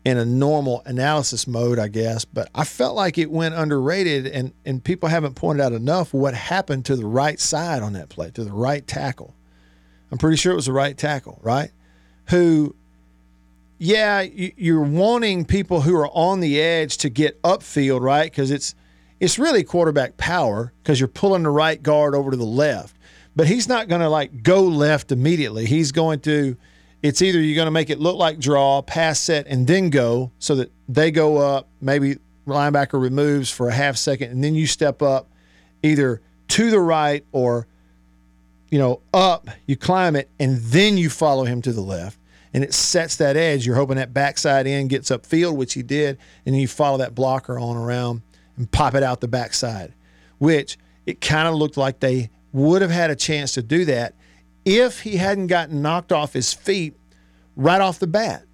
in 0.05 0.17
a 0.17 0.25
normal 0.25 0.81
analysis 0.85 1.47
mode 1.47 1.77
i 1.77 1.87
guess 1.87 2.25
but 2.25 2.49
i 2.55 2.63
felt 2.63 2.95
like 2.95 3.17
it 3.17 3.29
went 3.29 3.53
underrated 3.53 4.25
and 4.27 4.53
and 4.65 4.83
people 4.83 5.09
haven't 5.09 5.35
pointed 5.35 5.61
out 5.61 5.73
enough 5.73 6.13
what 6.13 6.33
happened 6.33 6.85
to 6.85 6.95
the 6.95 7.05
right 7.05 7.39
side 7.39 7.83
on 7.83 7.93
that 7.93 8.09
play 8.09 8.31
to 8.31 8.43
the 8.43 8.51
right 8.51 8.87
tackle. 8.87 9.33
I'm 10.11 10.17
pretty 10.17 10.37
sure 10.37 10.51
it 10.51 10.55
was 10.55 10.67
the 10.67 10.71
right 10.71 10.97
tackle 10.97 11.39
right 11.41 11.71
who 12.27 12.75
yeah 13.77 14.21
you're 14.21 14.81
wanting 14.81 15.43
people 15.43 15.81
who 15.81 15.95
are 15.95 16.07
on 16.09 16.39
the 16.39 16.61
edge 16.61 16.97
to 16.97 17.09
get 17.09 17.41
upfield 17.41 18.01
right 18.01 18.31
because 18.31 18.51
it's 18.51 18.73
it's 19.19 19.39
really 19.39 19.63
quarterback 19.63 20.17
power 20.17 20.73
because 20.81 20.99
you're 20.99 21.07
pulling 21.07 21.43
the 21.43 21.49
right 21.49 21.81
guard 21.81 22.15
over 22.15 22.31
to 22.31 22.37
the 22.37 22.43
left. 22.43 22.95
But 23.35 23.47
he's 23.47 23.67
not 23.67 23.87
going 23.87 24.01
to 24.01 24.09
like 24.09 24.43
go 24.43 24.63
left 24.63 25.11
immediately. 25.11 25.65
He's 25.65 25.91
going 25.91 26.19
to, 26.21 26.57
it's 27.01 27.21
either 27.21 27.39
you're 27.39 27.55
going 27.55 27.67
to 27.67 27.71
make 27.71 27.89
it 27.89 27.99
look 27.99 28.17
like 28.17 28.39
draw, 28.39 28.81
pass 28.81 29.19
set, 29.19 29.47
and 29.47 29.67
then 29.67 29.89
go 29.89 30.31
so 30.39 30.55
that 30.55 30.71
they 30.87 31.11
go 31.11 31.37
up. 31.37 31.67
Maybe 31.81 32.17
linebacker 32.47 33.01
removes 33.01 33.49
for 33.49 33.69
a 33.69 33.73
half 33.73 33.97
second, 33.97 34.31
and 34.31 34.43
then 34.43 34.55
you 34.55 34.67
step 34.67 35.01
up 35.01 35.29
either 35.83 36.21
to 36.49 36.69
the 36.69 36.79
right 36.79 37.25
or, 37.31 37.67
you 38.69 38.79
know, 38.79 39.01
up. 39.13 39.49
You 39.67 39.75
climb 39.75 40.15
it, 40.15 40.29
and 40.39 40.57
then 40.57 40.97
you 40.97 41.09
follow 41.09 41.45
him 41.45 41.61
to 41.63 41.71
the 41.71 41.81
left. 41.81 42.19
And 42.53 42.63
it 42.63 42.73
sets 42.73 43.17
that 43.17 43.35
edge. 43.35 43.65
You're 43.65 43.75
hoping 43.75 43.97
that 43.97 44.13
backside 44.13 44.65
end 44.65 44.89
gets 44.89 45.09
upfield, 45.09 45.57
which 45.57 45.73
he 45.73 45.83
did, 45.83 46.17
and 46.45 46.55
then 46.55 46.61
you 46.61 46.67
follow 46.67 46.97
that 46.99 47.13
blocker 47.13 47.59
on 47.59 47.75
around 47.75 48.21
and 48.55 48.71
pop 48.71 48.95
it 48.95 49.03
out 49.03 49.19
the 49.19 49.27
backside, 49.27 49.93
which 50.37 50.77
it 51.05 51.19
kind 51.19 51.47
of 51.47 51.55
looked 51.55 51.75
like 51.75 51.99
they 51.99 52.29
would 52.53 52.81
have 52.81 52.91
had 52.91 53.11
a 53.11 53.15
chance 53.15 53.51
to 53.53 53.61
do 53.61 53.83
that 53.85 54.13
if 54.63 55.01
he 55.01 55.17
hadn't 55.17 55.47
gotten 55.47 55.81
knocked 55.81 56.11
off 56.11 56.31
his 56.31 56.53
feet 56.53 56.95
right 57.55 57.81
off 57.81 57.99
the 57.99 58.07
bat 58.07 58.45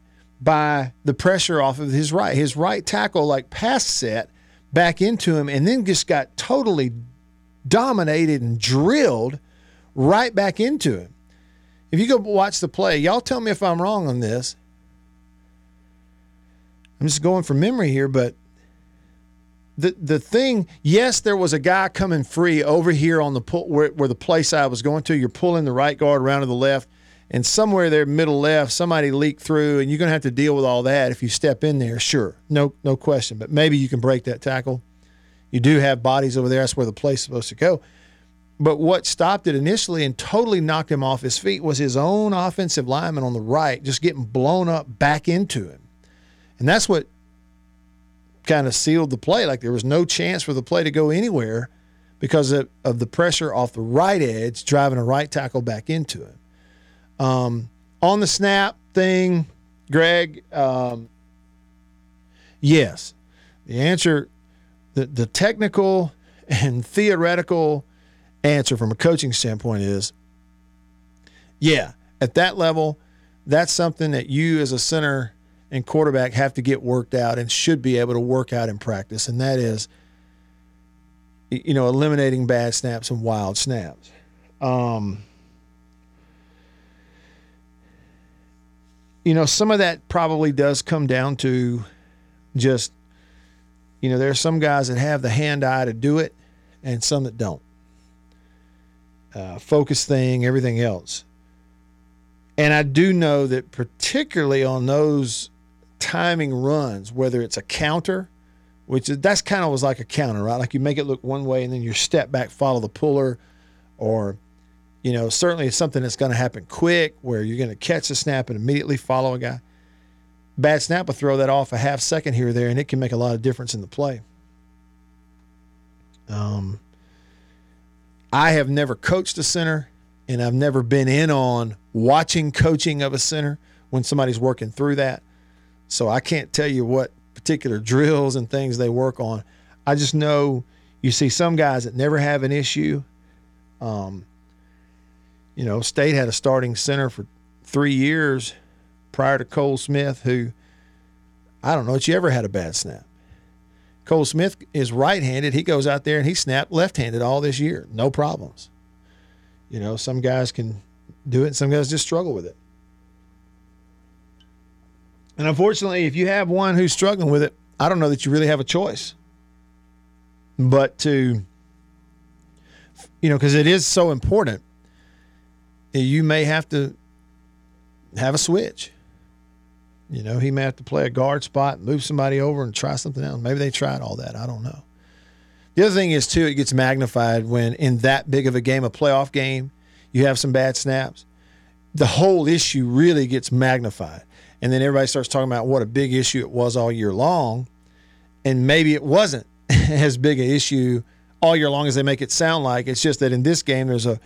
by 0.41 0.91
the 1.05 1.13
pressure 1.13 1.61
off 1.61 1.79
of 1.79 1.91
his 1.91 2.11
right. 2.11 2.35
His 2.35 2.55
right 2.57 2.85
tackle, 2.85 3.25
like 3.27 3.49
pass 3.49 3.85
set 3.85 4.29
back 4.73 5.01
into 5.01 5.37
him, 5.37 5.47
and 5.47 5.67
then 5.67 5.85
just 5.85 6.07
got 6.07 6.35
totally 6.35 6.91
dominated 7.67 8.41
and 8.41 8.59
drilled 8.59 9.39
right 9.95 10.33
back 10.33 10.59
into 10.59 10.99
him. 10.99 11.13
If 11.91 11.99
you 11.99 12.07
go 12.07 12.17
watch 12.17 12.59
the 12.59 12.67
play, 12.67 12.97
y'all 12.97 13.21
tell 13.21 13.41
me 13.41 13.51
if 13.51 13.61
I'm 13.61 13.81
wrong 13.81 14.07
on 14.07 14.19
this. 14.19 14.55
I'm 16.99 17.07
just 17.07 17.21
going 17.21 17.43
from 17.43 17.59
memory 17.59 17.91
here, 17.91 18.07
but 18.07 18.35
the 19.77 19.95
the 19.99 20.19
thing, 20.19 20.67
yes, 20.83 21.19
there 21.19 21.35
was 21.35 21.53
a 21.53 21.59
guy 21.59 21.89
coming 21.89 22.23
free 22.23 22.63
over 22.63 22.91
here 22.91 23.21
on 23.21 23.33
the 23.33 23.41
pull 23.41 23.67
where, 23.67 23.89
where 23.89 24.07
the 24.07 24.15
play 24.15 24.43
side 24.43 24.67
was 24.67 24.81
going 24.81 25.03
to. 25.03 25.15
You're 25.15 25.29
pulling 25.29 25.65
the 25.65 25.71
right 25.71 25.97
guard 25.97 26.21
around 26.21 26.41
to 26.41 26.45
the 26.45 26.53
left, 26.53 26.87
and 27.31 27.45
somewhere 27.45 27.89
there, 27.89 28.05
middle 28.05 28.39
left, 28.39 28.71
somebody 28.71 29.11
leaked 29.11 29.41
through, 29.41 29.79
and 29.79 29.89
you're 29.89 29.97
going 29.97 30.09
to 30.09 30.13
have 30.13 30.21
to 30.21 30.31
deal 30.31 30.55
with 30.55 30.63
all 30.65 30.83
that 30.83 31.11
if 31.11 31.23
you 31.23 31.29
step 31.29 31.63
in 31.63 31.79
there. 31.79 31.99
Sure, 31.99 32.35
no 32.49 32.73
no 32.83 32.95
question. 32.95 33.37
But 33.37 33.51
maybe 33.51 33.77
you 33.77 33.89
can 33.89 33.99
break 33.99 34.25
that 34.25 34.41
tackle. 34.41 34.83
You 35.49 35.59
do 35.59 35.79
have 35.79 36.03
bodies 36.03 36.37
over 36.37 36.47
there. 36.47 36.61
That's 36.61 36.77
where 36.77 36.85
the 36.85 36.93
play's 36.93 37.21
supposed 37.21 37.49
to 37.49 37.55
go. 37.55 37.81
But 38.61 38.77
what 38.77 39.07
stopped 39.07 39.47
it 39.47 39.55
initially 39.55 40.05
and 40.05 40.15
totally 40.15 40.61
knocked 40.61 40.91
him 40.91 41.03
off 41.03 41.21
his 41.21 41.39
feet 41.39 41.63
was 41.63 41.79
his 41.79 41.97
own 41.97 42.31
offensive 42.31 42.87
lineman 42.87 43.23
on 43.23 43.33
the 43.33 43.41
right 43.41 43.81
just 43.81 44.03
getting 44.03 44.23
blown 44.23 44.69
up 44.69 44.99
back 44.99 45.27
into 45.27 45.67
him. 45.67 45.81
And 46.59 46.69
that's 46.69 46.87
what 46.87 47.07
kind 48.43 48.67
of 48.67 48.75
sealed 48.75 49.09
the 49.09 49.17
play. 49.17 49.47
Like 49.47 49.61
there 49.61 49.71
was 49.71 49.83
no 49.83 50.05
chance 50.05 50.43
for 50.43 50.53
the 50.53 50.61
play 50.61 50.83
to 50.83 50.91
go 50.91 51.09
anywhere 51.09 51.69
because 52.19 52.51
of, 52.51 52.69
of 52.85 52.99
the 52.99 53.07
pressure 53.07 53.51
off 53.51 53.73
the 53.73 53.81
right 53.81 54.21
edge 54.21 54.63
driving 54.63 54.99
a 54.99 55.03
right 55.03 55.31
tackle 55.31 55.63
back 55.63 55.89
into 55.89 56.19
him. 56.19 56.37
Um, 57.19 57.69
on 57.99 58.19
the 58.19 58.27
snap 58.27 58.77
thing, 58.93 59.47
Greg, 59.89 60.43
um, 60.53 61.09
yes. 62.59 63.15
The 63.65 63.79
answer, 63.79 64.29
the, 64.93 65.07
the 65.07 65.25
technical 65.25 66.13
and 66.47 66.85
theoretical 66.85 67.85
answer 68.43 68.77
from 68.77 68.91
a 68.91 68.95
coaching 68.95 69.33
standpoint 69.33 69.83
is 69.83 70.13
yeah, 71.61 71.91
at 72.19 72.33
that 72.33 72.57
level, 72.57 72.99
that's 73.45 73.71
something 73.71 74.11
that 74.11 74.29
you 74.29 74.59
as 74.59 74.71
a 74.71 74.79
center 74.79 75.33
and 75.69 75.85
quarterback 75.85 76.33
have 76.33 76.55
to 76.55 76.61
get 76.61 76.81
worked 76.81 77.13
out 77.13 77.39
and 77.39 77.49
should 77.51 77.81
be 77.81 77.97
able 77.97 78.13
to 78.13 78.19
work 78.19 78.51
out 78.51 78.67
in 78.67 78.77
practice. 78.77 79.27
And 79.27 79.39
that 79.39 79.59
is, 79.59 79.87
you 81.49 81.73
know, 81.73 81.87
eliminating 81.87 82.47
bad 82.47 82.73
snaps 82.73 83.11
and 83.11 83.21
wild 83.21 83.57
snaps. 83.57 84.11
Um, 84.59 85.23
you 89.23 89.35
know, 89.35 89.45
some 89.45 89.69
of 89.69 89.77
that 89.77 90.07
probably 90.09 90.51
does 90.51 90.81
come 90.81 91.05
down 91.05 91.35
to 91.37 91.83
just, 92.55 92.91
you 94.01 94.09
know, 94.09 94.17
there 94.17 94.31
are 94.31 94.35
some 94.35 94.59
guys 94.59 94.87
that 94.87 94.97
have 94.97 95.21
the 95.21 95.29
hand 95.29 95.63
eye 95.63 95.85
to 95.85 95.93
do 95.93 96.17
it 96.17 96.33
and 96.83 97.03
some 97.03 97.23
that 97.25 97.37
don't. 97.37 97.61
Uh, 99.33 99.57
focus 99.59 100.05
thing, 100.05 100.45
everything 100.45 100.81
else. 100.81 101.23
And 102.57 102.73
I 102.73 102.83
do 102.83 103.13
know 103.13 103.47
that 103.47 103.71
particularly 103.71 104.63
on 104.63 104.85
those 104.85 105.49
timing 105.99 106.53
runs, 106.53 107.11
whether 107.11 107.41
it's 107.41 107.57
a 107.57 107.61
counter, 107.61 108.29
which 108.87 109.07
is, 109.07 109.19
that's 109.19 109.41
kind 109.41 109.63
of 109.63 109.71
was 109.71 109.83
like 109.83 109.99
a 109.99 110.03
counter, 110.03 110.43
right? 110.43 110.57
Like 110.57 110.73
you 110.73 110.79
make 110.79 110.97
it 110.97 111.05
look 111.05 111.23
one 111.23 111.45
way 111.45 111.63
and 111.63 111.71
then 111.71 111.81
you 111.81 111.93
step 111.93 112.29
back, 112.31 112.49
follow 112.49 112.81
the 112.81 112.89
puller, 112.89 113.39
or 113.97 114.37
you 115.01 115.13
know, 115.13 115.29
certainly 115.29 115.67
it's 115.67 115.77
something 115.77 116.03
that's 116.03 116.15
going 116.15 116.31
to 116.31 116.37
happen 116.37 116.65
quick 116.65 117.15
where 117.21 117.41
you're 117.41 117.57
going 117.57 117.69
to 117.69 117.75
catch 117.75 118.09
the 118.09 118.15
snap 118.15 118.49
and 118.49 118.59
immediately 118.59 118.97
follow 118.97 119.33
a 119.33 119.39
guy. 119.39 119.59
Bad 120.57 120.81
snap 120.81 121.07
will 121.07 121.13
throw 121.13 121.37
that 121.37 121.49
off 121.49 121.71
a 121.71 121.77
half 121.77 122.01
second 122.01 122.33
here 122.33 122.49
or 122.49 122.53
there, 122.53 122.67
and 122.67 122.77
it 122.77 122.87
can 122.87 122.99
make 122.99 123.11
a 123.11 123.17
lot 123.17 123.33
of 123.33 123.41
difference 123.41 123.73
in 123.73 123.81
the 123.81 123.87
play. 123.87 124.21
Um, 126.29 126.79
I 128.33 128.51
have 128.51 128.69
never 128.69 128.95
coached 128.95 129.37
a 129.37 129.43
center, 129.43 129.89
and 130.27 130.41
I've 130.41 130.53
never 130.53 130.83
been 130.83 131.07
in 131.07 131.29
on 131.29 131.75
watching 131.93 132.51
coaching 132.51 133.01
of 133.01 133.13
a 133.13 133.19
center 133.19 133.59
when 133.89 134.03
somebody's 134.03 134.39
working 134.39 134.71
through 134.71 134.95
that. 134.95 135.21
So 135.87 136.07
I 136.07 136.21
can't 136.21 136.53
tell 136.53 136.67
you 136.67 136.85
what 136.85 137.11
particular 137.33 137.79
drills 137.79 138.35
and 138.35 138.49
things 138.49 138.77
they 138.77 138.89
work 138.89 139.19
on. 139.19 139.43
I 139.85 139.95
just 139.95 140.15
know 140.15 140.63
you 141.01 141.11
see 141.11 141.29
some 141.29 141.55
guys 141.55 141.83
that 141.83 141.95
never 141.95 142.17
have 142.17 142.43
an 142.43 142.51
issue. 142.51 143.03
Um, 143.81 144.25
you 145.55 145.65
know, 145.65 145.81
State 145.81 146.15
had 146.15 146.29
a 146.29 146.31
starting 146.31 146.75
center 146.75 147.09
for 147.09 147.25
three 147.63 147.93
years 147.93 148.53
prior 149.11 149.37
to 149.37 149.45
Cole 149.45 149.77
Smith, 149.77 150.21
who 150.21 150.53
I 151.61 151.75
don't 151.75 151.85
know 151.85 151.93
that 151.93 152.07
you 152.07 152.15
ever 152.15 152.29
had 152.29 152.45
a 152.45 152.49
bad 152.49 152.75
snap. 152.75 153.05
Cole 154.11 154.25
Smith 154.25 154.57
is 154.73 154.91
right 154.91 155.23
handed. 155.23 155.53
He 155.53 155.63
goes 155.63 155.87
out 155.87 156.03
there 156.03 156.17
and 156.17 156.27
he 156.27 156.33
snapped 156.33 156.69
left 156.69 156.97
handed 156.97 157.21
all 157.21 157.39
this 157.39 157.61
year. 157.61 157.87
No 157.93 158.11
problems. 158.11 158.69
You 159.69 159.79
know, 159.79 159.95
some 159.95 160.19
guys 160.19 160.51
can 160.51 160.81
do 161.29 161.45
it, 161.45 161.55
some 161.55 161.69
guys 161.69 161.89
just 161.89 162.03
struggle 162.03 162.33
with 162.33 162.45
it. 162.45 162.57
And 165.37 165.47
unfortunately, 165.47 166.07
if 166.07 166.15
you 166.17 166.27
have 166.27 166.49
one 166.49 166.75
who's 166.75 166.91
struggling 166.91 167.31
with 167.31 167.41
it, 167.41 167.53
I 167.79 167.87
don't 167.87 167.99
know 167.99 168.09
that 168.09 168.25
you 168.25 168.33
really 168.33 168.47
have 168.47 168.59
a 168.59 168.65
choice. 168.65 169.13
But 170.59 170.97
to, 170.97 171.41
you 173.21 173.29
know, 173.29 173.37
because 173.37 173.55
it 173.55 173.65
is 173.65 173.85
so 173.85 174.11
important, 174.11 174.61
you 175.93 176.21
may 176.21 176.43
have 176.43 176.67
to 176.67 176.97
have 178.17 178.35
a 178.35 178.37
switch. 178.37 178.91
You 180.11 180.23
know, 180.23 180.39
he 180.39 180.51
may 180.51 180.63
have 180.63 180.75
to 180.75 180.83
play 180.83 181.05
a 181.05 181.09
guard 181.09 181.43
spot, 181.43 181.79
move 181.79 182.03
somebody 182.03 182.41
over, 182.41 182.63
and 182.63 182.75
try 182.75 182.97
something 182.97 183.23
else. 183.23 183.41
Maybe 183.41 183.59
they 183.59 183.71
tried 183.71 184.01
all 184.01 184.17
that. 184.17 184.35
I 184.35 184.45
don't 184.45 184.61
know. 184.61 184.83
The 185.75 185.85
other 185.85 185.95
thing 185.95 186.11
is 186.11 186.27
too, 186.27 186.45
it 186.45 186.55
gets 186.55 186.73
magnified 186.73 187.45
when 187.45 187.75
in 187.75 187.99
that 187.99 188.29
big 188.29 188.45
of 188.45 188.53
a 188.53 188.61
game, 188.61 188.83
a 188.83 188.89
playoff 188.89 189.31
game, 189.31 189.71
you 190.11 190.25
have 190.25 190.37
some 190.37 190.51
bad 190.51 190.75
snaps. 190.75 191.25
The 191.95 192.05
whole 192.05 192.45
issue 192.45 192.85
really 192.85 193.25
gets 193.25 193.53
magnified, 193.53 194.23
and 194.61 194.71
then 194.71 194.81
everybody 194.81 195.07
starts 195.07 195.29
talking 195.29 195.49
about 195.49 195.67
what 195.67 195.81
a 195.81 195.85
big 195.85 196.13
issue 196.13 196.39
it 196.41 196.51
was 196.51 196.75
all 196.75 196.91
year 196.91 197.13
long, 197.13 197.67
and 198.43 198.67
maybe 198.67 198.93
it 198.93 199.03
wasn't 199.03 199.47
as 199.69 200.17
big 200.17 200.39
an 200.39 200.49
issue 200.49 201.03
all 201.41 201.55
year 201.55 201.69
long 201.69 201.87
as 201.87 201.95
they 201.95 202.03
make 202.03 202.21
it 202.21 202.33
sound 202.33 202.65
like. 202.65 202.87
It's 202.87 203.01
just 203.01 203.21
that 203.21 203.31
in 203.31 203.43
this 203.43 203.63
game, 203.63 203.87
there's 203.87 204.05
a 204.05 204.19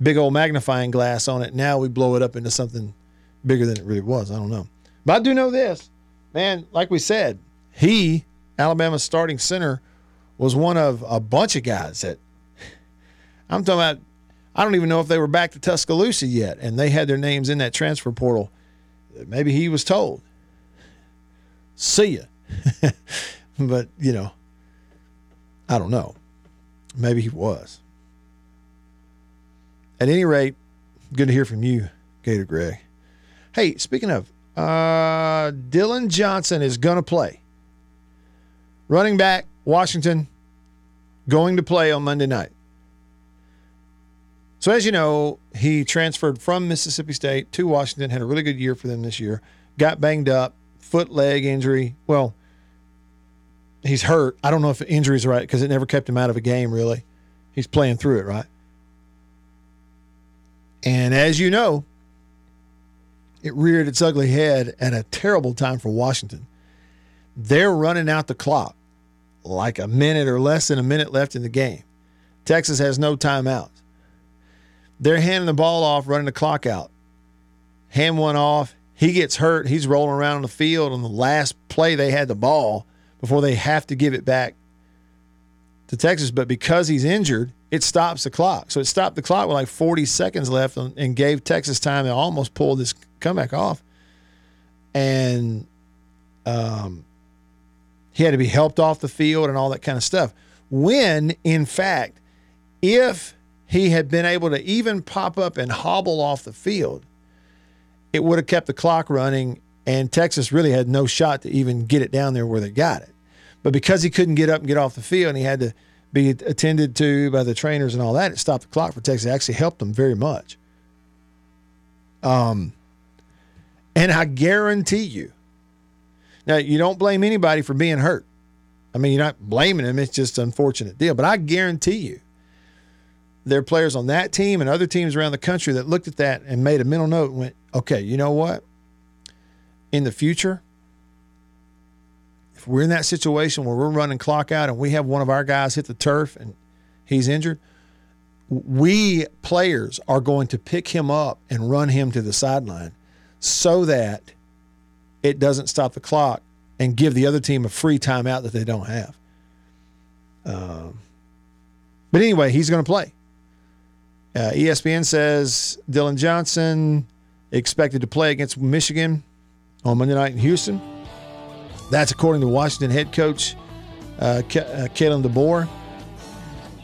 big 0.00 0.16
old 0.16 0.32
magnifying 0.32 0.92
glass 0.92 1.26
on 1.26 1.42
it. 1.42 1.52
Now 1.52 1.78
we 1.78 1.88
blow 1.88 2.14
it 2.14 2.22
up 2.22 2.36
into 2.36 2.50
something 2.50 2.94
bigger 3.44 3.66
than 3.66 3.76
it 3.76 3.84
really 3.84 4.00
was. 4.00 4.30
I 4.30 4.36
don't 4.36 4.50
know. 4.50 4.68
But 5.04 5.16
I 5.16 5.18
do 5.20 5.34
know 5.34 5.50
this, 5.50 5.90
man, 6.32 6.66
like 6.72 6.90
we 6.90 6.98
said, 6.98 7.38
he, 7.72 8.24
Alabama's 8.58 9.02
starting 9.02 9.38
center, 9.38 9.80
was 10.38 10.54
one 10.54 10.76
of 10.76 11.04
a 11.06 11.20
bunch 11.20 11.56
of 11.56 11.62
guys 11.62 12.00
that 12.02 12.18
I'm 13.48 13.64
talking 13.64 13.80
about. 13.80 13.98
I 14.54 14.64
don't 14.64 14.74
even 14.74 14.88
know 14.88 15.00
if 15.00 15.08
they 15.08 15.18
were 15.18 15.26
back 15.26 15.52
to 15.52 15.58
Tuscaloosa 15.58 16.26
yet, 16.26 16.58
and 16.58 16.78
they 16.78 16.90
had 16.90 17.08
their 17.08 17.16
names 17.16 17.48
in 17.48 17.58
that 17.58 17.72
transfer 17.72 18.12
portal. 18.12 18.50
Maybe 19.26 19.52
he 19.52 19.68
was 19.68 19.84
told, 19.84 20.20
see 21.74 22.18
ya. 22.18 22.22
but, 23.58 23.88
you 23.98 24.12
know, 24.12 24.30
I 25.68 25.78
don't 25.78 25.90
know. 25.90 26.14
Maybe 26.96 27.22
he 27.22 27.28
was. 27.28 27.80
At 30.00 30.08
any 30.08 30.24
rate, 30.24 30.54
good 31.12 31.28
to 31.28 31.32
hear 31.32 31.44
from 31.44 31.62
you, 31.62 31.88
Gator 32.22 32.44
Greg. 32.44 32.78
Hey, 33.54 33.76
speaking 33.76 34.10
of, 34.10 34.31
uh, 34.56 35.50
Dillon 35.50 36.08
Johnson 36.08 36.62
is 36.62 36.76
going 36.76 36.96
to 36.96 37.02
play. 37.02 37.40
Running 38.88 39.16
back, 39.16 39.46
Washington, 39.64 40.28
going 41.28 41.56
to 41.56 41.62
play 41.62 41.92
on 41.92 42.02
Monday 42.02 42.26
night. 42.26 42.50
So, 44.58 44.70
as 44.70 44.86
you 44.86 44.92
know, 44.92 45.38
he 45.56 45.84
transferred 45.84 46.40
from 46.40 46.68
Mississippi 46.68 47.12
State 47.12 47.50
to 47.52 47.66
Washington, 47.66 48.10
had 48.10 48.22
a 48.22 48.24
really 48.24 48.42
good 48.42 48.58
year 48.58 48.74
for 48.74 48.86
them 48.86 49.02
this 49.02 49.18
year, 49.18 49.42
got 49.78 50.00
banged 50.00 50.28
up, 50.28 50.54
foot 50.78 51.10
leg 51.10 51.44
injury. 51.44 51.96
Well, 52.06 52.34
he's 53.82 54.02
hurt. 54.02 54.36
I 54.44 54.50
don't 54.50 54.62
know 54.62 54.70
if 54.70 54.80
injury 54.82 55.16
is 55.16 55.26
right 55.26 55.40
because 55.40 55.62
it 55.62 55.68
never 55.68 55.86
kept 55.86 56.08
him 56.08 56.16
out 56.16 56.30
of 56.30 56.36
a 56.36 56.40
game, 56.40 56.72
really. 56.72 57.04
He's 57.52 57.66
playing 57.66 57.96
through 57.96 58.20
it, 58.20 58.26
right? 58.26 58.46
And 60.84 61.14
as 61.14 61.40
you 61.40 61.50
know, 61.50 61.84
it 63.42 63.54
reared 63.54 63.88
its 63.88 64.00
ugly 64.00 64.28
head 64.28 64.74
at 64.80 64.94
a 64.94 65.02
terrible 65.04 65.54
time 65.54 65.78
for 65.78 65.90
Washington. 65.90 66.46
They're 67.36 67.72
running 67.72 68.08
out 68.08 68.26
the 68.26 68.34
clock 68.34 68.76
like 69.44 69.78
a 69.78 69.88
minute 69.88 70.28
or 70.28 70.38
less 70.38 70.68
than 70.68 70.78
a 70.78 70.82
minute 70.82 71.12
left 71.12 71.34
in 71.34 71.42
the 71.42 71.48
game. 71.48 71.82
Texas 72.44 72.78
has 72.78 72.98
no 72.98 73.16
timeouts. 73.16 73.70
They're 75.00 75.20
handing 75.20 75.46
the 75.46 75.54
ball 75.54 75.82
off, 75.82 76.06
running 76.06 76.26
the 76.26 76.32
clock 76.32 76.66
out. 76.66 76.90
Hand 77.88 78.18
one 78.18 78.36
off. 78.36 78.74
He 78.94 79.12
gets 79.12 79.36
hurt. 79.36 79.66
He's 79.66 79.86
rolling 79.86 80.14
around 80.14 80.36
on 80.36 80.42
the 80.42 80.48
field 80.48 80.92
on 80.92 81.02
the 81.02 81.08
last 81.08 81.56
play 81.68 81.94
they 81.94 82.10
had 82.10 82.28
the 82.28 82.34
ball 82.34 82.86
before 83.20 83.40
they 83.40 83.56
have 83.56 83.86
to 83.88 83.96
give 83.96 84.14
it 84.14 84.24
back 84.24 84.54
to 85.88 85.96
Texas. 85.96 86.30
But 86.30 86.46
because 86.46 86.86
he's 86.86 87.04
injured, 87.04 87.52
it 87.72 87.82
stops 87.82 88.24
the 88.24 88.30
clock. 88.30 88.70
So 88.70 88.78
it 88.80 88.84
stopped 88.84 89.16
the 89.16 89.22
clock 89.22 89.48
with 89.48 89.54
like 89.54 89.68
40 89.68 90.06
seconds 90.06 90.50
left 90.50 90.76
and 90.76 91.16
gave 91.16 91.42
Texas 91.42 91.80
time 91.80 92.04
to 92.04 92.12
almost 92.12 92.54
pull 92.54 92.76
this 92.76 92.94
comeback 93.22 93.52
off. 93.52 93.82
And 94.94 95.66
um, 96.44 97.04
he 98.12 98.24
had 98.24 98.32
to 98.32 98.38
be 98.38 98.46
helped 98.46 98.78
off 98.78 99.00
the 99.00 99.08
field 99.08 99.48
and 99.48 99.56
all 99.56 99.70
that 99.70 99.80
kind 99.82 99.96
of 99.96 100.04
stuff. 100.04 100.34
When, 100.70 101.34
in 101.44 101.64
fact, 101.64 102.18
if 102.82 103.34
he 103.66 103.90
had 103.90 104.10
been 104.10 104.26
able 104.26 104.50
to 104.50 104.62
even 104.62 105.02
pop 105.02 105.38
up 105.38 105.56
and 105.56 105.72
hobble 105.72 106.20
off 106.20 106.44
the 106.44 106.52
field, 106.52 107.04
it 108.12 108.22
would 108.22 108.38
have 108.38 108.46
kept 108.46 108.66
the 108.66 108.74
clock 108.74 109.08
running, 109.08 109.60
and 109.86 110.12
Texas 110.12 110.52
really 110.52 110.70
had 110.70 110.88
no 110.88 111.06
shot 111.06 111.42
to 111.42 111.50
even 111.50 111.86
get 111.86 112.02
it 112.02 112.12
down 112.12 112.34
there 112.34 112.46
where 112.46 112.60
they 112.60 112.70
got 112.70 113.02
it. 113.02 113.14
But 113.62 113.72
because 113.72 114.02
he 114.02 114.10
couldn't 114.10 114.34
get 114.34 114.50
up 114.50 114.60
and 114.60 114.68
get 114.68 114.76
off 114.76 114.94
the 114.94 115.02
field 115.02 115.30
and 115.30 115.38
he 115.38 115.44
had 115.44 115.60
to 115.60 115.72
be 116.12 116.30
attended 116.30 116.94
to 116.96 117.30
by 117.30 117.42
the 117.44 117.54
trainers 117.54 117.94
and 117.94 118.02
all 118.02 118.12
that, 118.14 118.32
it 118.32 118.38
stopped 118.38 118.64
the 118.64 118.68
clock 118.68 118.92
for 118.92 119.00
Texas. 119.00 119.26
It 119.26 119.30
actually 119.30 119.54
helped 119.54 119.78
them 119.78 119.94
very 119.94 120.14
much. 120.14 120.58
Um, 122.22 122.74
and 123.94 124.10
I 124.12 124.24
guarantee 124.24 125.02
you, 125.02 125.32
now 126.46 126.56
you 126.56 126.78
don't 126.78 126.98
blame 126.98 127.24
anybody 127.24 127.62
for 127.62 127.74
being 127.74 127.98
hurt. 127.98 128.24
I 128.94 128.98
mean, 128.98 129.12
you're 129.12 129.24
not 129.24 129.40
blaming 129.40 129.86
them. 129.86 129.98
It's 129.98 130.12
just 130.12 130.38
an 130.38 130.44
unfortunate 130.44 130.98
deal. 130.98 131.14
But 131.14 131.24
I 131.24 131.36
guarantee 131.36 131.96
you, 131.96 132.20
there 133.44 133.58
are 133.58 133.62
players 133.62 133.96
on 133.96 134.06
that 134.06 134.32
team 134.32 134.60
and 134.60 134.68
other 134.68 134.86
teams 134.86 135.16
around 135.16 135.32
the 135.32 135.38
country 135.38 135.72
that 135.74 135.88
looked 135.88 136.08
at 136.08 136.16
that 136.16 136.42
and 136.42 136.62
made 136.62 136.80
a 136.80 136.84
mental 136.84 137.08
note 137.08 137.30
and 137.30 137.38
went, 137.38 137.56
okay, 137.74 138.00
you 138.00 138.16
know 138.16 138.30
what? 138.30 138.62
In 139.90 140.04
the 140.04 140.12
future, 140.12 140.62
if 142.54 142.68
we're 142.68 142.82
in 142.82 142.90
that 142.90 143.04
situation 143.04 143.64
where 143.64 143.74
we're 143.74 143.90
running 143.90 144.18
clock 144.18 144.52
out 144.52 144.68
and 144.68 144.78
we 144.78 144.90
have 144.90 145.04
one 145.06 145.22
of 145.22 145.28
our 145.28 145.44
guys 145.44 145.74
hit 145.74 145.86
the 145.86 145.94
turf 145.94 146.36
and 146.36 146.54
he's 147.04 147.28
injured, 147.28 147.58
we 148.48 149.26
players 149.42 149.98
are 150.06 150.20
going 150.20 150.46
to 150.48 150.58
pick 150.58 150.88
him 150.88 151.10
up 151.10 151.40
and 151.50 151.70
run 151.70 151.88
him 151.88 152.12
to 152.12 152.22
the 152.22 152.32
sideline 152.32 152.92
so 153.42 153.84
that 153.84 154.22
it 155.24 155.40
doesn't 155.40 155.66
stop 155.66 155.94
the 155.94 156.00
clock 156.00 156.40
and 156.78 156.96
give 156.96 157.12
the 157.12 157.26
other 157.26 157.40
team 157.40 157.64
a 157.64 157.68
free 157.68 157.98
timeout 157.98 158.44
that 158.44 158.52
they 158.52 158.64
don't 158.64 158.86
have. 158.86 159.16
Um, 160.44 160.98
but 162.12 162.22
anyway, 162.22 162.52
he's 162.52 162.70
going 162.70 162.84
to 162.84 162.88
play. 162.88 163.12
Uh, 164.36 164.52
ESPN 164.54 165.04
says 165.04 165.76
Dillon 165.90 166.16
Johnson 166.16 167.06
expected 167.50 168.00
to 168.02 168.06
play 168.06 168.30
against 168.30 168.58
Michigan 168.58 169.24
on 169.84 169.98
Monday 169.98 170.14
night 170.14 170.32
in 170.32 170.38
Houston. 170.38 170.80
That's 171.90 172.12
according 172.12 172.42
to 172.42 172.48
Washington 172.48 172.92
head 172.92 173.12
coach 173.12 173.56
uh, 174.20 174.42
uh, 174.44 174.88
DeBoer. 174.88 175.68